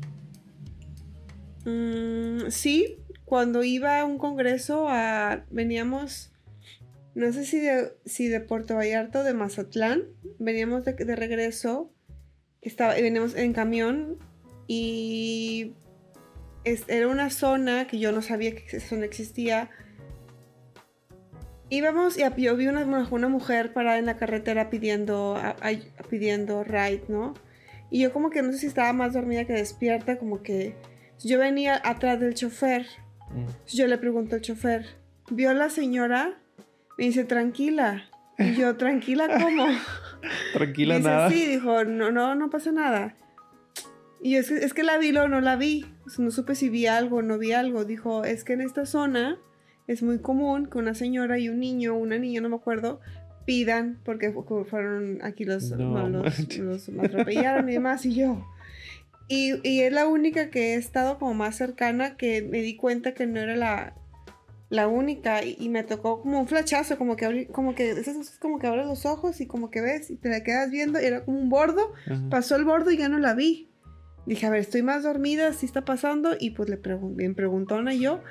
Mm, 1.65 2.49
sí, 2.49 2.97
cuando 3.25 3.63
iba 3.63 3.99
a 3.99 4.05
un 4.05 4.17
congreso, 4.17 4.87
a, 4.89 5.45
veníamos, 5.49 6.31
no 7.15 7.31
sé 7.31 7.45
si 7.45 7.59
de, 7.59 7.93
si 8.05 8.27
de 8.27 8.39
Puerto 8.41 8.75
Vallarta 8.75 9.21
o 9.21 9.23
de 9.23 9.33
Mazatlán, 9.33 10.03
veníamos 10.39 10.83
de, 10.85 10.93
de 10.93 11.15
regreso, 11.15 11.91
estaba, 12.61 12.93
veníamos 12.95 13.35
en 13.35 13.53
camión 13.53 14.17
y 14.67 15.73
es- 16.65 16.85
era 16.87 17.07
una 17.07 17.29
zona 17.29 17.87
que 17.87 17.99
yo 17.99 18.11
no 18.11 18.21
sabía 18.21 18.53
que 18.55 18.63
esa 18.77 18.87
zona 18.87 19.05
existía. 19.05 19.69
Íbamos 21.73 22.17
y 22.17 22.23
a- 22.23 22.35
yo 22.35 22.55
vi 22.55 22.67
una, 22.67 22.85
una 23.09 23.27
mujer 23.29 23.73
parada 23.73 23.97
en 23.97 24.05
la 24.05 24.17
carretera 24.17 24.69
pidiendo, 24.69 25.35
a- 25.35 25.55
a- 25.61 26.03
pidiendo 26.09 26.63
ride, 26.63 27.03
¿no? 27.07 27.33
Y 27.89 28.01
yo 28.01 28.13
como 28.13 28.29
que 28.29 28.41
no 28.41 28.51
sé 28.51 28.59
si 28.59 28.67
estaba 28.67 28.93
más 28.93 29.13
dormida 29.13 29.45
que 29.45 29.53
despierta, 29.53 30.17
como 30.17 30.41
que 30.43 30.75
yo 31.23 31.39
venía 31.39 31.81
atrás 31.83 32.19
del 32.19 32.33
chofer. 32.35 32.85
Mm. 33.31 33.45
Yo 33.75 33.87
le 33.87 33.97
pregunto 33.97 34.35
al 34.35 34.41
chofer, 34.41 34.85
¿vio 35.29 35.49
a 35.49 35.53
la 35.53 35.69
señora? 35.69 36.37
Me 36.97 37.05
dice, 37.05 37.23
tranquila. 37.23 38.03
Y 38.37 38.53
yo, 38.55 38.75
tranquila, 38.77 39.27
¿cómo? 39.41 39.65
Tranquila, 40.53 40.97
Dice, 40.97 41.07
nada. 41.09 41.29
sí, 41.29 41.45
dijo, 41.47 41.83
no, 41.85 42.11
no, 42.11 42.33
no 42.35 42.49
pasa 42.49 42.71
nada. 42.71 43.15
Y 44.21 44.31
yo, 44.33 44.39
es 44.39 44.49
que, 44.49 44.55
es 44.57 44.73
que 44.73 44.83
la 44.83 44.97
vi 44.97 45.15
o 45.17 45.27
no 45.27 45.41
la 45.41 45.55
vi. 45.55 45.85
O 46.05 46.09
sea, 46.09 46.23
no 46.23 46.31
supe 46.31 46.55
si 46.55 46.69
vi 46.69 46.87
algo 46.87 47.17
o 47.17 47.21
no 47.21 47.37
vi 47.37 47.51
algo. 47.51 47.83
Dijo, 47.85 48.23
es 48.23 48.43
que 48.43 48.53
en 48.53 48.61
esta 48.61 48.85
zona 48.85 49.37
es 49.87 50.01
muy 50.03 50.19
común 50.19 50.67
que 50.67 50.77
una 50.77 50.93
señora 50.93 51.37
y 51.39 51.49
un 51.49 51.59
niño, 51.59 51.95
una 51.95 52.17
niña, 52.17 52.41
no 52.41 52.49
me 52.49 52.55
acuerdo, 52.55 52.99
pidan, 53.45 53.99
porque 54.05 54.31
fu- 54.31 54.65
fueron 54.65 55.19
aquí 55.23 55.43
los, 55.45 55.71
No 55.71 56.07
los, 56.07 56.57
los 56.57 56.89
atropellaron 56.99 57.67
y 57.69 57.73
demás, 57.73 58.05
y 58.05 58.15
yo. 58.15 58.45
Y, 59.27 59.55
y 59.67 59.81
es 59.81 59.91
la 59.93 60.07
única 60.07 60.49
que 60.49 60.73
he 60.73 60.75
estado 60.75 61.17
como 61.17 61.33
más 61.33 61.55
cercana 61.57 62.17
que 62.17 62.41
me 62.41 62.61
di 62.61 62.75
cuenta 62.75 63.13
que 63.13 63.25
no 63.25 63.39
era 63.39 63.55
la, 63.55 63.95
la 64.69 64.87
única 64.87 65.43
y, 65.43 65.55
y 65.59 65.69
me 65.69 65.83
tocó 65.83 66.21
como 66.21 66.39
un 66.39 66.47
flachazo, 66.47 66.97
como 66.97 67.15
que, 67.15 67.47
como 67.47 67.73
que, 67.75 67.93
cosas 67.95 68.37
como 68.39 68.59
que 68.59 68.67
abres 68.67 68.85
los 68.85 69.05
ojos 69.05 69.39
y 69.41 69.47
como 69.47 69.69
que 69.71 69.81
ves 69.81 70.09
y 70.11 70.15
te 70.15 70.29
la 70.29 70.43
quedas 70.43 70.69
viendo 70.71 71.01
y 71.01 71.05
era 71.05 71.23
como 71.25 71.39
un 71.39 71.49
bordo, 71.49 71.93
Ajá. 72.05 72.21
pasó 72.29 72.55
el 72.55 72.65
bordo 72.65 72.91
y 72.91 72.97
ya 72.97 73.09
no 73.09 73.17
la 73.19 73.33
vi. 73.33 73.69
Dije, 74.25 74.45
a 74.45 74.49
ver, 74.49 74.61
estoy 74.61 74.83
más 74.83 75.03
dormida, 75.03 75.51
¿sí 75.53 75.65
está 75.65 75.83
pasando? 75.83 76.31
Y 76.39 76.51
pues 76.51 76.69
le 76.69 76.77
pregunté, 76.77 77.17
bien 77.17 77.35
preguntona 77.35 77.93
yo, 77.93 78.21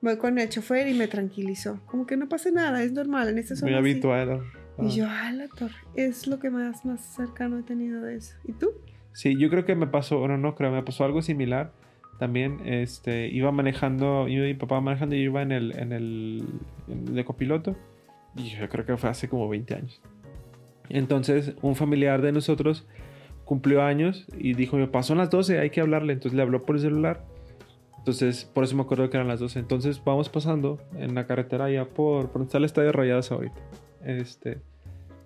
voy 0.00 0.16
con 0.18 0.38
el 0.38 0.48
chofer 0.48 0.88
y 0.88 0.94
me 0.94 1.08
tranquilizó. 1.08 1.80
Como 1.86 2.06
que 2.06 2.16
no 2.16 2.28
pasa 2.28 2.50
nada, 2.50 2.82
es 2.82 2.92
normal, 2.92 3.28
en 3.28 3.34
Muy 3.36 3.44
zona 3.44 3.68
sí". 3.68 3.74
habitual. 3.74 4.28
¿no? 4.78 4.84
Y 4.84 4.88
Ah. 4.88 4.94
yo, 4.94 5.06
ah, 5.08 5.32
la 5.32 5.48
torre, 5.48 5.74
es 5.94 6.26
lo 6.26 6.38
que 6.38 6.50
más, 6.50 6.84
más 6.84 7.00
cercano 7.16 7.58
he 7.58 7.62
tenido 7.62 8.02
de 8.02 8.16
eso. 8.16 8.36
¿Y 8.44 8.52
tú? 8.52 8.70
Sí, 9.12 9.36
yo 9.38 9.48
creo 9.48 9.64
que 9.64 9.74
me 9.74 9.86
pasó, 9.86 10.18
bueno, 10.18 10.36
no 10.36 10.54
creo, 10.54 10.70
me 10.70 10.82
pasó 10.82 11.04
algo 11.04 11.22
similar. 11.22 11.72
También, 12.18 12.60
este, 12.66 13.28
iba 13.28 13.50
manejando, 13.52 14.28
yo 14.28 14.44
y 14.44 14.48
mi 14.48 14.54
papá 14.54 14.80
manejando 14.80 15.14
y 15.16 15.18
yo 15.18 15.24
iba 15.30 15.42
en 15.42 15.52
el, 15.52 15.78
en 15.78 15.92
el, 15.92 16.44
en- 16.88 17.14
de 17.14 17.24
copiloto. 17.24 17.76
Y 18.36 18.50
yo 18.50 18.68
creo 18.68 18.84
que 18.84 18.96
fue 18.98 19.08
hace 19.10 19.28
como 19.28 19.48
20 19.48 19.74
años. 19.74 20.00
Entonces, 20.88 21.54
un 21.62 21.74
familiar 21.74 22.22
de 22.22 22.32
nosotros 22.32 22.86
cumplió 23.44 23.82
años 23.82 24.26
y 24.38 24.54
dijo, 24.54 24.76
me 24.76 24.88
pasó 24.88 25.14
las 25.14 25.30
12, 25.30 25.58
hay 25.58 25.70
que 25.70 25.80
hablarle. 25.80 26.12
Entonces 26.12 26.36
le 26.36 26.42
habló 26.42 26.64
por 26.64 26.76
el 26.76 26.82
celular. 26.82 27.24
Entonces, 28.06 28.44
por 28.44 28.62
eso 28.62 28.76
me 28.76 28.82
acuerdo 28.82 29.10
que 29.10 29.16
eran 29.16 29.26
las 29.26 29.40
12. 29.40 29.58
Entonces, 29.58 30.00
vamos 30.04 30.28
pasando 30.28 30.78
en 30.96 31.16
la 31.16 31.26
carretera 31.26 31.68
ya 31.72 31.86
por, 31.86 32.26
por 32.26 32.34
donde 32.34 32.44
está 32.46 32.58
el 32.58 32.64
estadio 32.64 32.92
Rayadas 32.92 33.32
ahorita. 33.32 33.60
Este, 34.04 34.60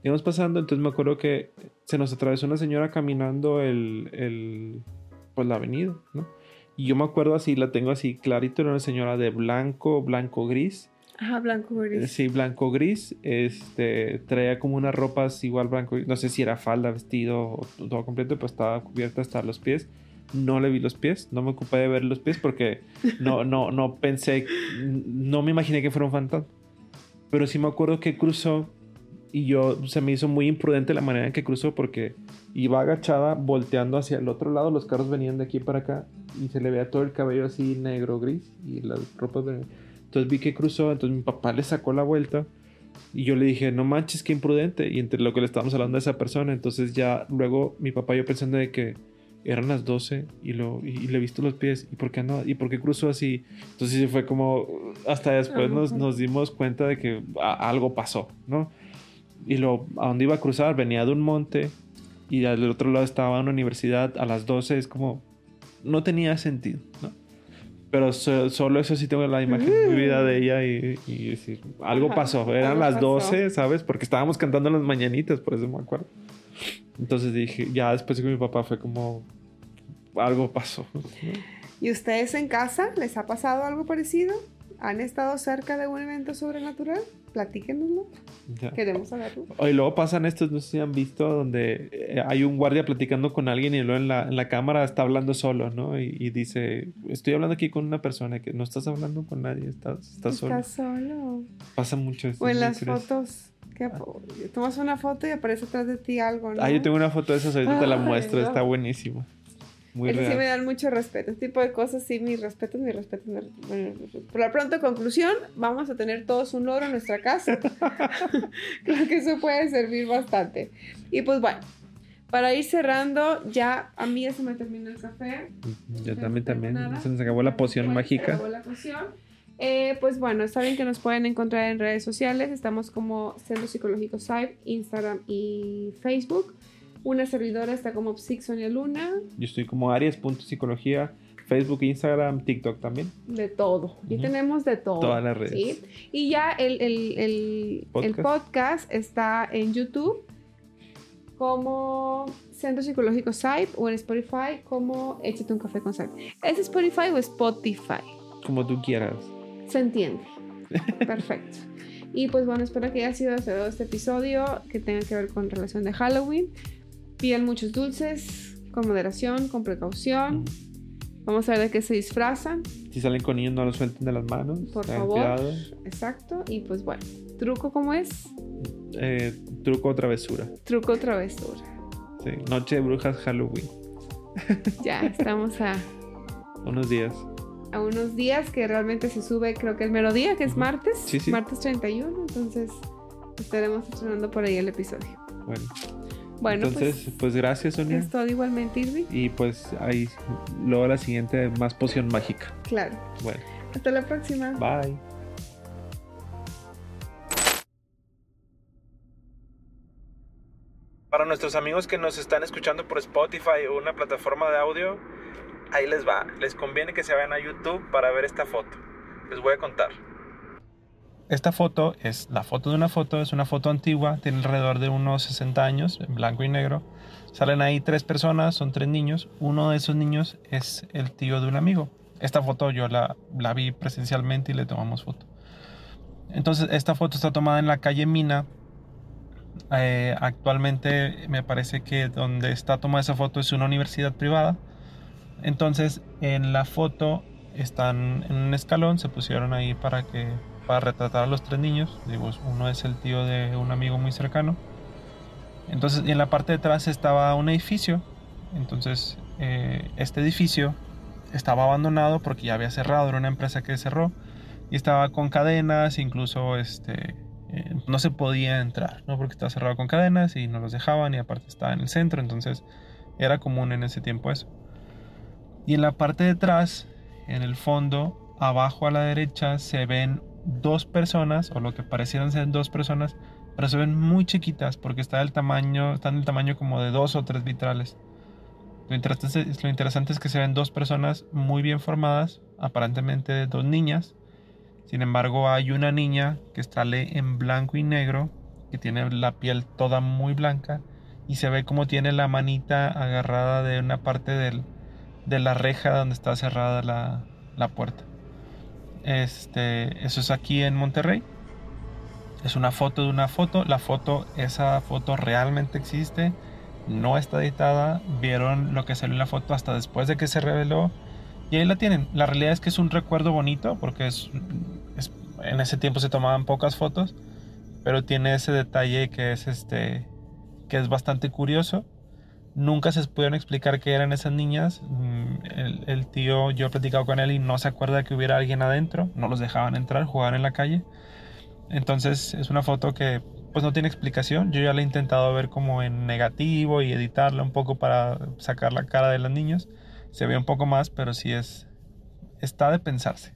íbamos 0.03 0.23
pasando, 0.23 0.61
entonces 0.61 0.83
me 0.83 0.89
acuerdo 0.89 1.19
que 1.19 1.53
se 1.85 1.99
nos 1.99 2.11
atravesó 2.11 2.47
una 2.47 2.57
señora 2.57 2.91
caminando 2.91 3.61
el, 3.61 4.09
el 4.15 4.83
pues 5.35 5.47
la 5.47 5.57
avenida, 5.57 5.95
¿no? 6.15 6.27
Y 6.75 6.87
yo 6.87 6.97
me 6.97 7.05
acuerdo 7.05 7.35
así, 7.35 7.55
la 7.55 7.71
tengo 7.71 7.91
así 7.91 8.17
clarito, 8.17 8.63
era 8.63 8.71
una 8.71 8.81
señora 8.81 9.19
de 9.19 9.29
blanco, 9.29 10.01
blanco 10.01 10.47
gris. 10.47 10.91
Ajá, 11.19 11.39
blanco 11.41 11.85
Eh, 11.85 11.89
gris. 11.91 12.13
Sí, 12.13 12.29
blanco 12.29 12.71
gris. 12.71 13.15
Este, 13.23 14.21
traía 14.21 14.59
como 14.59 14.77
unas 14.77 14.95
ropas 14.95 15.45
igual 15.45 15.69
blanco, 15.69 15.99
no 15.99 16.17
sé 16.17 16.31
si 16.31 16.41
era 16.41 16.57
falda, 16.57 16.93
vestido 16.93 17.43
o 17.43 17.67
todo 17.77 18.07
completo, 18.07 18.39
pues 18.39 18.53
estaba 18.53 18.83
cubierta 18.83 19.21
hasta 19.21 19.43
los 19.43 19.59
pies. 19.59 19.91
No 20.33 20.61
le 20.61 20.71
vi 20.71 20.79
los 20.79 20.95
pies, 20.95 21.29
no 21.33 21.43
me 21.43 21.51
ocupé 21.51 21.79
de 21.79 21.89
ver 21.89 22.05
los 22.05 22.19
pies 22.19 22.39
porque 22.39 22.81
no, 23.21 23.45
no, 23.45 23.71
no 23.71 23.97
pensé, 23.97 24.47
no 24.85 25.43
me 25.43 25.51
imaginé 25.51 25.83
que 25.83 25.91
fuera 25.91 26.07
un 26.07 26.13
fantasma. 26.13 26.47
Pero 27.31 27.47
sí 27.47 27.59
me 27.59 27.69
acuerdo 27.69 28.01
que 28.01 28.17
cruzó 28.17 28.69
y 29.33 29.47
yo 29.47 29.87
se 29.87 30.01
me 30.01 30.13
hizo 30.13 30.29
muy 30.29 30.49
imprudente 30.49 30.95
la 30.95 31.01
manera 31.01 31.27
en 31.27 31.33
que 31.33 31.45
cruzó 31.45 31.75
porque 31.75 32.15
iba 32.55 32.81
agachada 32.81 33.35
volteando 33.35 33.97
hacia 33.97 34.19
el 34.19 34.29
otro 34.29 34.53
lado, 34.53 34.71
los 34.71 34.87
carros 34.87 35.09
venían 35.09 35.39
de 35.39 35.45
aquí 35.45 35.61
para 35.61 35.81
acá 35.81 36.07
y 36.41 36.49
se 36.49 36.61
le 36.61 36.71
veía 36.71 36.91
todo 36.91 37.03
el 37.03 37.13
cabello 37.13 37.45
así 37.45 37.77
negro 37.77 38.19
gris 38.19 38.53
y 38.67 38.81
las 38.81 39.01
ropas 39.17 39.45
de... 39.47 39.61
Entonces 40.05 40.31
vi 40.31 40.41
que 40.41 40.55
cruzó, 40.55 40.91
entonces 40.91 41.17
mi 41.17 41.23
papá 41.23 41.53
le 41.53 41.63
sacó 41.63 41.93
la 41.93 42.03
vuelta 42.03 42.45
y 43.13 43.25
yo 43.25 43.37
le 43.37 43.47
dije, 43.47 43.71
no 43.73 43.85
manches, 43.85 44.23
qué 44.23 44.33
imprudente. 44.33 44.89
Y 44.89 44.99
entre 44.99 45.21
lo 45.21 45.33
que 45.33 45.41
le 45.41 45.47
estábamos 45.47 45.75
hablando 45.75 45.97
a 45.97 46.01
esa 46.01 46.19
persona, 46.19 46.53
entonces 46.53 46.93
ya 46.93 47.27
luego 47.29 47.77
mi 47.79 47.93
papá 47.93 48.15
y 48.15 48.19
yo 48.19 48.25
pensando 48.25 48.57
de 48.57 48.71
que 48.71 48.95
eran 49.45 49.69
las 49.69 49.85
12 49.85 50.27
y, 50.43 50.53
lo, 50.53 50.81
y, 50.85 50.91
y 50.91 51.07
le 51.09 51.19
he 51.19 51.21
visto 51.21 51.41
los 51.43 51.55
pies. 51.55 51.89
¿Y 51.91 51.97
por 51.97 52.11
qué 52.11 52.23
no? 52.23 52.43
¿Y 52.45 52.55
por 52.55 52.69
qué 52.71 52.79
cruzó 52.79 53.09
así? 53.09 53.45
Entonces 53.73 54.11
fue 54.11 54.27
como, 54.27 54.67
hasta 55.07 55.33
después 55.33 55.71
nos, 55.71 55.93
nos 55.93 56.17
dimos 56.19 56.51
cuenta 56.51 56.87
de 56.87 56.99
que 56.99 57.23
a- 57.41 57.69
algo 57.71 57.95
pasó, 57.95 58.29
¿no? 58.47 58.71
Y 59.47 59.57
lo, 59.57 59.87
a 59.97 60.09
donde 60.09 60.25
iba 60.25 60.35
a 60.35 60.41
cruzar 60.41 60.77
venía 60.77 61.05
de 61.07 61.13
un 61.13 61.21
monte 61.21 61.71
y 62.29 62.45
al 62.45 62.69
otro 62.71 62.91
lado 62.93 63.05
estaba 63.05 63.41
una 63.41 63.51
universidad 63.51 64.17
a 64.19 64.27
las 64.27 64.45
12. 64.47 64.77
Es 64.79 64.87
como, 64.87 65.23
no 65.83 66.03
tenía 66.03 66.37
sentido, 66.37 66.79
¿no? 67.03 67.11
Pero 67.91 68.13
so- 68.13 68.51
solo 68.51 68.79
eso 68.79 68.95
sí 68.95 69.09
tengo 69.09 69.27
la 69.27 69.43
imagen 69.43 69.73
vivida 69.89 70.23
de 70.23 70.37
ella 70.39 70.65
y, 70.65 70.97
y 71.09 71.29
decir, 71.31 71.61
algo 71.83 72.07
Ajá, 72.07 72.15
pasó. 72.15 72.55
Eran 72.55 72.73
algo 72.73 72.81
las 72.81 72.95
pasó. 72.95 73.07
12, 73.07 73.51
¿sabes? 73.51 73.83
Porque 73.83 74.05
estábamos 74.05 74.39
cantando 74.39 74.71
las 74.71 74.83
mañanitas, 74.83 75.41
por 75.41 75.55
eso 75.55 75.67
me 75.67 75.79
acuerdo. 75.79 76.07
Entonces 77.01 77.33
dije, 77.33 77.69
ya 77.73 77.93
después 77.93 78.21
que 78.21 78.27
mi 78.27 78.37
papá 78.37 78.63
fue 78.63 78.79
como, 78.79 79.23
algo 80.17 80.53
pasó. 80.53 80.87
¿Y 81.81 81.91
ustedes 81.91 82.35
en 82.35 82.47
casa 82.49 82.91
les 82.97 83.17
ha 83.17 83.27
pasado 83.27 83.65
algo 83.65 83.87
parecido? 83.87 84.35
¿Han 84.79 85.01
estado 85.01 85.37
cerca 85.39 85.77
de 85.79 85.87
un 85.87 86.01
evento 86.01 86.35
sobrenatural? 86.35 87.01
Platíquenoslo. 87.33 88.07
Ya. 88.61 88.73
Queremos 88.73 89.09
saberlo. 89.09 89.47
Y 89.61 89.73
luego 89.73 89.95
pasan 89.95 90.27
estos, 90.27 90.51
no 90.51 90.61
sé 90.61 90.71
si 90.71 90.79
han 90.79 90.93
visto, 90.93 91.29
donde 91.29 91.89
eh, 91.93 92.23
hay 92.27 92.45
un 92.45 92.57
guardia 92.57 92.85
platicando 92.85 93.33
con 93.33 93.49
alguien 93.49 93.75
y 93.75 93.83
luego 93.83 94.01
en 94.01 94.09
la, 94.09 94.23
en 94.23 94.37
la 94.37 94.49
cámara 94.49 94.85
está 94.85 95.03
hablando 95.03 95.33
solo, 95.33 95.71
¿no? 95.71 95.99
Y, 95.99 96.17
y 96.19 96.31
dice, 96.31 96.93
estoy 97.09 97.35
hablando 97.35 97.55
aquí 97.55 97.71
con 97.71 97.87
una 97.87 98.03
persona 98.03 98.41
que 98.41 98.53
no 98.53 98.65
estás 98.65 98.87
hablando 98.87 99.25
con 99.25 99.43
nadie, 99.43 99.69
estás, 99.69 100.17
estás 100.17 100.37
solo. 100.37 100.59
Estás 100.59 100.75
solo. 100.75 101.45
Pasa 101.75 101.97
mucho 101.97 102.29
esto. 102.29 102.45
O 102.45 102.49
en 102.49 102.61
las 102.61 102.81
fotos. 102.81 103.50
Que 103.89 104.49
tomas 104.49 104.77
una 104.79 104.97
foto 104.97 105.27
y 105.27 105.31
aparece 105.31 105.65
atrás 105.65 105.87
de 105.87 105.97
ti 105.97 106.21
algo, 106.21 106.55
¿no? 106.55 106.63
Ah, 106.63 106.71
yo 106.71 106.83
tengo 106.83 106.97
una 106.97 107.11
foto 107.11 107.33
de 107.33 107.39
esas, 107.39 107.55
ahorita 107.57 107.81
te 107.81 107.87
la 107.87 107.97
muestro, 107.97 108.41
no. 108.41 108.47
está 108.47 108.63
buenísima. 108.63 109.27
Muy 109.93 110.11
sí 110.11 110.17
real. 110.21 110.39
me 110.39 110.45
dan 110.47 110.65
mucho 110.65 110.89
respeto. 110.89 111.33
Este 111.33 111.49
tipo 111.49 111.61
de 111.61 111.73
cosas, 111.73 112.05
sí, 112.05 112.21
mis 112.21 112.41
respetos, 112.41 112.81
mis 112.81 112.95
respetos. 112.95 113.27
mis 113.27 113.43
respetos. 113.43 114.23
Por 114.31 114.41
la 114.41 114.53
pronto, 114.53 114.79
conclusión, 114.81 115.33
vamos 115.57 115.91
a 115.91 115.97
tener 115.97 116.27
todos 116.27 116.55
un 116.55 116.65
logro 116.65 116.85
en 116.85 116.93
nuestra 116.93 117.21
casa. 117.21 117.59
Creo 118.85 119.09
que 119.09 119.17
eso 119.17 119.41
puede 119.41 119.69
servir 119.69 120.07
bastante. 120.07 120.71
Y 121.11 121.23
pues 121.23 121.41
bueno, 121.41 121.59
para 122.31 122.55
ir 122.55 122.63
cerrando, 122.65 123.43
ya 123.51 123.91
a 123.97 124.07
mí 124.07 124.23
ya 124.23 124.33
se 124.33 124.45
me 124.45 124.55
terminó 124.55 124.91
el 124.91 125.01
café. 125.01 125.49
Yo 126.05 126.15
No 126.15 126.21
también, 126.21 126.45
también. 126.45 126.75
nada. 126.75 127.01
Se 127.01 127.09
nos 127.09 127.21
acabó 127.21 127.43
la 127.43 127.57
poción 127.57 127.87
Bueno, 127.87 128.01
se 128.01 128.05
mágica. 128.05 128.35
acabó 128.35 128.49
la 128.49 128.63
poción. 128.63 129.07
Eh, 129.61 129.97
pues 130.01 130.19
bueno, 130.19 130.49
saben 130.49 130.77
que 130.77 130.85
nos 130.85 130.99
pueden 130.99 131.27
encontrar 131.27 131.71
en 131.71 131.79
redes 131.79 132.03
sociales. 132.03 132.51
Estamos 132.51 132.91
como 132.91 133.35
Centro 133.45 133.67
Psicológico 133.67 134.19
Site, 134.19 134.57
Instagram 134.65 135.21
y 135.27 135.93
Facebook. 136.01 136.55
Una 137.05 137.27
servidora 137.27 137.73
está 137.73 137.93
como 137.93 138.17
Psixonia 138.17 138.69
Luna. 138.69 139.13
Yo 139.39 139.45
estoy 139.45 139.67
como 139.67 139.91
Aries.psicología, 139.91 141.13
Facebook, 141.47 141.83
Instagram, 141.83 142.45
TikTok 142.45 142.81
también. 142.81 143.11
De 143.27 143.49
todo. 143.49 143.99
Y 144.09 144.19
tenemos 144.19 144.65
de 144.65 144.77
todo. 144.77 145.01
Todas 145.01 145.23
las 145.25 145.37
redes. 145.37 145.53
¿sí? 145.53 145.81
Y 146.13 146.31
ya 146.31 146.53
el, 146.53 146.81
el- 146.81 147.19
el- 147.19 147.87
el 147.95 148.15
Podcast. 148.15 148.21
podcast 148.23 148.93
está 148.95 149.49
en 149.53 149.73
YouTube 149.75 150.25
como 151.39 152.27
Centro 152.53 152.83
Psicológico 152.83 153.33
Site 153.33 153.69
o 153.77 153.89
en 153.89 153.95
Spotify 153.95 154.61
como 154.65 155.21
Échate 155.23 155.53
un 155.53 155.59
café 155.59 155.81
con 155.81 155.95
Site. 155.95 156.11
¿Es 156.43 156.59
Spotify 156.59 157.09
o 157.13 157.17
Spotify? 157.19 158.03
Como 158.45 158.67
tú 158.67 158.81
quieras. 158.83 159.17
Se 159.71 159.79
entiende. 159.79 160.23
Perfecto. 161.07 161.59
Y 162.13 162.29
pues 162.29 162.45
bueno, 162.47 162.65
espero 162.65 162.93
que 162.93 163.05
haya 163.05 163.15
sido 163.15 163.33
deseado 163.33 163.67
este 163.67 163.85
episodio 163.85 164.45
que 164.69 164.81
tenga 164.81 165.01
que 165.01 165.15
ver 165.15 165.29
con 165.29 165.49
relación 165.49 165.85
de 165.85 165.93
Halloween. 165.93 166.49
Pidan 167.19 167.45
muchos 167.45 167.73
dulces, 167.73 168.59
con 168.73 168.89
moderación, 168.89 169.49
con 169.49 169.63
precaución. 169.63 170.45
Vamos 171.25 171.49
a 171.49 171.53
ver 171.53 171.61
de 171.61 171.71
qué 171.71 171.83
se 171.83 171.95
disfrazan. 171.95 172.63
Si 172.91 173.01
salen 173.01 173.23
con 173.23 173.37
niños, 173.37 173.53
no 173.53 173.65
los 173.65 173.77
suelten 173.77 174.05
de 174.05 174.13
las 174.13 174.25
manos. 174.25 174.59
Por 174.73 174.87
favor. 174.87 175.09
cuidado. 175.11 175.53
Exacto. 175.85 176.43
Y 176.49 176.61
pues 176.61 176.83
bueno, 176.83 177.03
truco 177.39 177.73
como 177.73 177.95
es. 177.95 178.09
eh, 178.99 179.33
truco 179.63 179.91
o 179.91 179.95
travesura. 179.95 180.49
Truco 180.65 180.93
o 180.93 180.97
travesura. 180.97 181.61
Sí, 182.25 182.31
noche 182.51 182.77
de 182.77 182.81
brujas 182.81 183.17
Halloween. 183.19 183.69
Ya 184.83 185.03
estamos 185.03 185.61
a, 185.61 185.77
Unos 186.67 186.89
días. 186.89 187.13
A 187.73 187.81
unos 187.81 188.17
días 188.17 188.51
que 188.51 188.67
realmente 188.67 189.09
se 189.09 189.23
sube, 189.23 189.55
creo 189.55 189.77
que 189.77 189.85
el 189.85 189.91
mero 189.93 190.13
día, 190.13 190.37
que 190.37 190.45
es 190.45 190.53
Ujú. 190.53 190.61
martes. 190.61 190.99
Sí, 191.05 191.21
sí. 191.21 191.31
Martes 191.31 191.61
31, 191.61 192.17
entonces 192.29 192.71
estaremos 193.39 193.89
estrenando 193.89 194.31
por 194.31 194.45
ahí 194.45 194.57
el 194.57 194.69
episodio. 194.69 195.09
Bueno, 195.47 195.63
Bueno, 196.41 196.67
entonces, 196.69 197.05
pues 197.05 197.17
pues, 197.19 197.37
gracias, 197.37 197.75
Sonia. 197.75 197.99
es 197.99 198.09
todo 198.11 198.27
igualmente, 198.27 198.81
Irving. 198.81 199.05
Y 199.11 199.29
pues 199.31 199.69
ahí, 199.81 200.09
luego 200.65 200.87
la 200.89 200.99
siguiente, 200.99 201.51
más 201.59 201.75
poción 201.75 202.09
mágica. 202.09 202.53
Claro. 202.65 202.97
Bueno, 203.23 203.41
Hasta 203.75 203.91
la 203.91 204.03
próxima. 204.03 204.53
bye. 204.53 204.97
Para 211.11 211.25
nuestros 211.25 211.57
amigos 211.57 211.87
que 211.89 211.99
nos 211.99 212.19
están 212.19 212.43
escuchando 212.45 212.87
por 212.87 212.99
Spotify 212.99 213.67
o 213.69 213.77
una 213.77 213.95
plataforma 213.95 214.49
de 214.51 214.59
audio, 214.59 214.97
ahí 215.73 215.87
les 215.87 216.07
va. 216.07 216.27
Les 216.41 216.55
conviene 216.55 216.93
que 216.95 217.03
se 217.03 217.15
vayan 217.15 217.33
a 217.33 217.39
YouTube 217.39 217.83
para 217.91 218.11
ver 218.11 218.25
esta 218.25 218.47
foto. 218.47 218.71
Les 219.31 219.41
voy 219.41 219.55
a 219.55 219.59
contar. 219.59 219.91
Esta 221.29 221.53
foto 221.53 221.95
es 222.03 222.29
la 222.31 222.43
foto 222.43 222.71
de 222.71 222.77
una 222.77 222.89
foto, 222.89 223.21
es 223.21 223.33
una 223.33 223.45
foto 223.45 223.71
antigua, 223.71 224.19
tiene 224.21 224.39
alrededor 224.39 224.81
de 224.81 224.89
unos 224.89 225.23
60 225.23 225.65
años, 225.65 226.01
en 226.01 226.17
blanco 226.17 226.43
y 226.43 226.49
negro. 226.49 226.83
Salen 227.33 227.63
ahí 227.63 227.81
tres 227.81 228.03
personas, 228.03 228.57
son 228.57 228.73
tres 228.73 228.89
niños. 228.89 229.29
Uno 229.39 229.71
de 229.71 229.77
esos 229.77 229.95
niños 229.95 230.39
es 230.51 230.89
el 230.93 231.13
tío 231.13 231.41
de 231.41 231.47
un 231.47 231.55
amigo. 231.55 231.89
Esta 232.19 232.43
foto 232.43 232.73
yo 232.73 232.89
la, 232.89 233.17
vi 233.55 233.71
presencialmente 233.71 234.51
y 234.51 234.57
le 234.57 234.67
tomamos 234.67 235.05
foto. 235.05 235.25
Entonces, 236.31 236.69
esta 236.73 236.97
foto 236.97 237.17
está 237.17 237.33
tomada 237.33 237.61
en 237.61 237.69
la 237.69 237.79
calle 237.79 238.07
Mina. 238.07 238.47
Eh, 239.71 240.17
actualmente 240.21 241.29
me 241.29 241.45
parece 241.45 241.83
que 241.83 242.09
donde 242.09 242.51
está 242.51 242.79
tomada 242.79 243.03
esa 243.03 243.15
foto 243.15 243.39
es 243.39 243.53
una 243.53 243.67
universidad 243.67 244.13
privada. 244.15 244.57
Entonces, 245.43 246.03
en 246.21 246.53
la 246.53 246.65
foto 246.65 247.23
están 247.55 248.25
en 248.29 248.37
un 248.37 248.55
escalón, 248.55 248.99
se 248.99 249.09
pusieron 249.09 249.53
ahí 249.53 249.75
para 249.75 250.05
que 250.05 250.29
para 250.67 250.81
retratar 250.81 251.25
a 251.25 251.27
los 251.27 251.43
tres 251.43 251.59
niños. 251.59 251.99
Digo, 252.07 252.31
uno 252.47 252.69
es 252.69 252.85
el 252.85 252.97
tío 252.97 253.25
de 253.25 253.57
un 253.57 253.73
amigo 253.73 253.99
muy 253.99 254.13
cercano. 254.13 254.57
Entonces, 255.69 256.05
en 256.07 256.19
la 256.19 256.31
parte 256.31 256.53
de 256.53 256.59
atrás 256.59 256.89
estaba 256.89 257.35
un 257.35 257.49
edificio. 257.49 258.03
Entonces, 258.55 259.19
eh, 259.39 259.91
este 259.97 260.21
edificio 260.21 260.75
estaba 261.33 261.65
abandonado 261.65 262.21
porque 262.21 262.43
ya 262.43 262.55
había 262.55 262.71
cerrado, 262.71 263.09
era 263.09 263.19
una 263.19 263.29
empresa 263.29 263.63
que 263.63 263.77
cerró 263.77 264.13
y 264.71 264.77
estaba 264.77 265.09
con 265.11 265.29
cadenas, 265.29 265.99
incluso 265.99 266.57
este, 266.57 267.15
eh, 267.53 267.75
no 267.87 267.99
se 267.99 268.11
podía 268.11 268.61
entrar, 268.61 269.03
¿no? 269.07 269.17
porque 269.17 269.33
estaba 269.33 269.51
cerrado 269.51 269.77
con 269.77 269.89
cadenas 269.89 270.37
y 270.37 270.47
no 270.47 270.61
los 270.61 270.73
dejaban 270.73 271.15
y 271.15 271.19
aparte 271.19 271.49
estaba 271.49 271.73
en 271.73 271.81
el 271.81 271.89
centro, 271.89 272.21
entonces 272.21 272.65
era 273.19 273.39
común 273.39 273.73
en 273.73 273.83
ese 273.83 274.01
tiempo 274.01 274.31
eso. 274.31 274.49
Y 275.71 275.75
en 275.75 275.83
la 275.83 275.93
parte 275.93 276.25
de 276.25 276.31
atrás, 276.31 276.89
en 277.29 277.43
el 277.43 277.55
fondo, 277.55 278.35
abajo 278.41 278.89
a 278.89 278.91
la 278.91 279.03
derecha, 279.03 279.61
se 279.61 279.87
ven 279.87 280.21
dos 280.45 280.85
personas, 280.85 281.53
o 281.53 281.61
lo 281.61 281.75
que 281.75 281.85
parecieran 281.85 282.33
ser 282.33 282.51
dos 282.51 282.71
personas, 282.71 283.15
pero 283.55 283.69
se 283.69 283.77
ven 283.77 283.97
muy 283.97 284.25
chiquitas 284.25 284.77
porque 284.77 285.01
está 285.01 285.21
del 285.21 285.31
tamaño, 285.31 285.95
están 285.95 286.17
del 286.17 286.25
tamaño 286.25 286.57
como 286.57 286.83
de 286.83 286.91
dos 286.91 287.15
o 287.15 287.25
tres 287.25 287.45
vitrales. 287.45 287.97
Lo 288.89 288.97
interesante, 288.97 290.13
es 290.13 290.19
que 290.19 290.29
se 290.29 290.41
ven 290.41 290.55
dos 290.55 290.73
personas 290.73 291.25
muy 291.31 291.63
bien 291.63 291.79
formadas, 291.79 292.41
aparentemente 292.59 293.47
dos 293.47 293.65
niñas. 293.65 294.17
Sin 294.87 295.03
embargo, 295.03 295.51
hay 295.51 295.71
una 295.71 295.93
niña 295.93 296.39
que 296.53 296.65
sale 296.65 297.17
en 297.17 297.39
blanco 297.39 297.77
y 297.77 297.85
negro, 297.85 298.29
que 298.73 298.79
tiene 298.79 299.09
la 299.09 299.39
piel 299.39 299.65
toda 299.67 300.01
muy 300.01 300.35
blanca 300.35 300.81
y 301.29 301.37
se 301.37 301.49
ve 301.49 301.63
como 301.63 301.87
tiene 301.87 302.11
la 302.11 302.27
manita 302.27 302.89
agarrada 302.89 303.63
de 303.63 303.79
una 303.79 303.99
parte 303.99 304.33
del, 304.33 304.65
de 305.27 305.39
la 305.39 305.55
reja 305.55 305.91
donde 305.91 306.15
está 306.15 306.35
cerrada 306.37 306.83
la, 306.83 307.25
la 307.57 307.69
puerta. 307.69 308.05
Este, 309.05 310.05
eso 310.05 310.21
es 310.21 310.31
aquí 310.31 310.63
en 310.63 310.75
Monterrey. 310.77 311.23
Es 312.45 312.57
una 312.57 312.71
foto 312.71 313.03
de 313.03 313.11
una 313.11 313.29
foto. 313.29 313.65
La 313.65 313.79
foto, 313.79 314.27
esa 314.37 314.81
foto 314.81 315.17
realmente 315.17 315.79
existe. 315.79 316.33
No 316.89 317.19
está 317.19 317.43
editada. 317.43 318.01
Vieron 318.21 318.75
lo 318.75 318.85
que 318.85 318.95
salió 318.95 319.15
en 319.15 319.19
la 319.19 319.27
foto 319.27 319.55
hasta 319.55 319.75
después 319.75 320.09
de 320.09 320.17
que 320.17 320.27
se 320.27 320.41
reveló. 320.41 320.91
Y 321.51 321.57
ahí 321.57 321.65
la 321.65 321.77
tienen. 321.77 322.09
La 322.13 322.27
realidad 322.27 322.53
es 322.53 322.61
que 322.61 322.69
es 322.69 322.79
un 322.79 322.91
recuerdo 322.91 323.33
bonito 323.33 323.77
porque 323.79 324.07
es, 324.07 324.31
es- 324.97 325.13
en 325.43 325.61
ese 325.61 325.77
tiempo 325.77 326.01
se 326.01 326.09
tomaban 326.11 326.45
pocas 326.45 326.77
fotos. 326.77 327.15
Pero 327.85 328.05
tiene 328.05 328.35
ese 328.35 328.53
detalle 328.53 329.09
que 329.09 329.33
es 329.33 329.47
este 329.47 330.07
que 330.69 330.79
es 330.79 330.89
bastante 330.89 331.31
curioso. 331.31 331.85
Nunca 332.55 332.91
se 332.91 333.07
pudieron 333.07 333.35
explicar 333.35 333.81
qué 333.81 333.93
eran 333.93 334.13
esas 334.13 334.33
niñas. 334.33 334.83
Mm, 334.89 335.37
El, 335.87 336.07
tío, 336.09 336.51
yo 336.51 336.67
he 336.67 336.71
platicado 336.71 337.07
con 337.07 337.21
él 337.21 337.31
y 337.31 337.39
no 337.39 337.59
se 337.59 337.69
acuerda 337.69 338.03
que 338.03 338.15
hubiera 338.15 338.37
alguien 338.37 338.63
adentro. 338.63 339.11
No 339.15 339.29
los 339.29 339.39
dejaban 339.39 339.77
entrar, 339.77 340.05
jugaban 340.05 340.35
en 340.35 340.43
la 340.43 340.53
calle. 340.53 340.83
Entonces 341.71 342.35
es 342.35 342.51
una 342.51 342.63
foto 342.63 342.93
que 342.93 343.23
pues 343.53 343.65
no 343.65 343.73
tiene 343.73 343.89
explicación. 343.89 344.53
Yo 344.53 344.61
ya 344.61 344.73
la 344.73 344.81
he 344.81 344.85
intentado 344.85 345.33
ver 345.33 345.49
como 345.49 345.83
en 345.83 346.07
negativo 346.07 346.83
y 346.83 346.93
editarla 346.93 347.43
un 347.43 347.53
poco 347.53 347.77
para 347.79 348.19
sacar 348.39 348.73
la 348.73 348.87
cara 348.87 349.11
de 349.11 349.19
los 349.19 349.31
niños. 349.31 349.69
Se 350.11 350.27
ve 350.27 350.37
un 350.37 350.45
poco 350.45 350.67
más, 350.67 350.91
pero 350.91 351.15
sí 351.15 351.33
es... 351.33 351.69
Está 352.41 352.71
de 352.71 352.79
pensarse. 352.79 353.35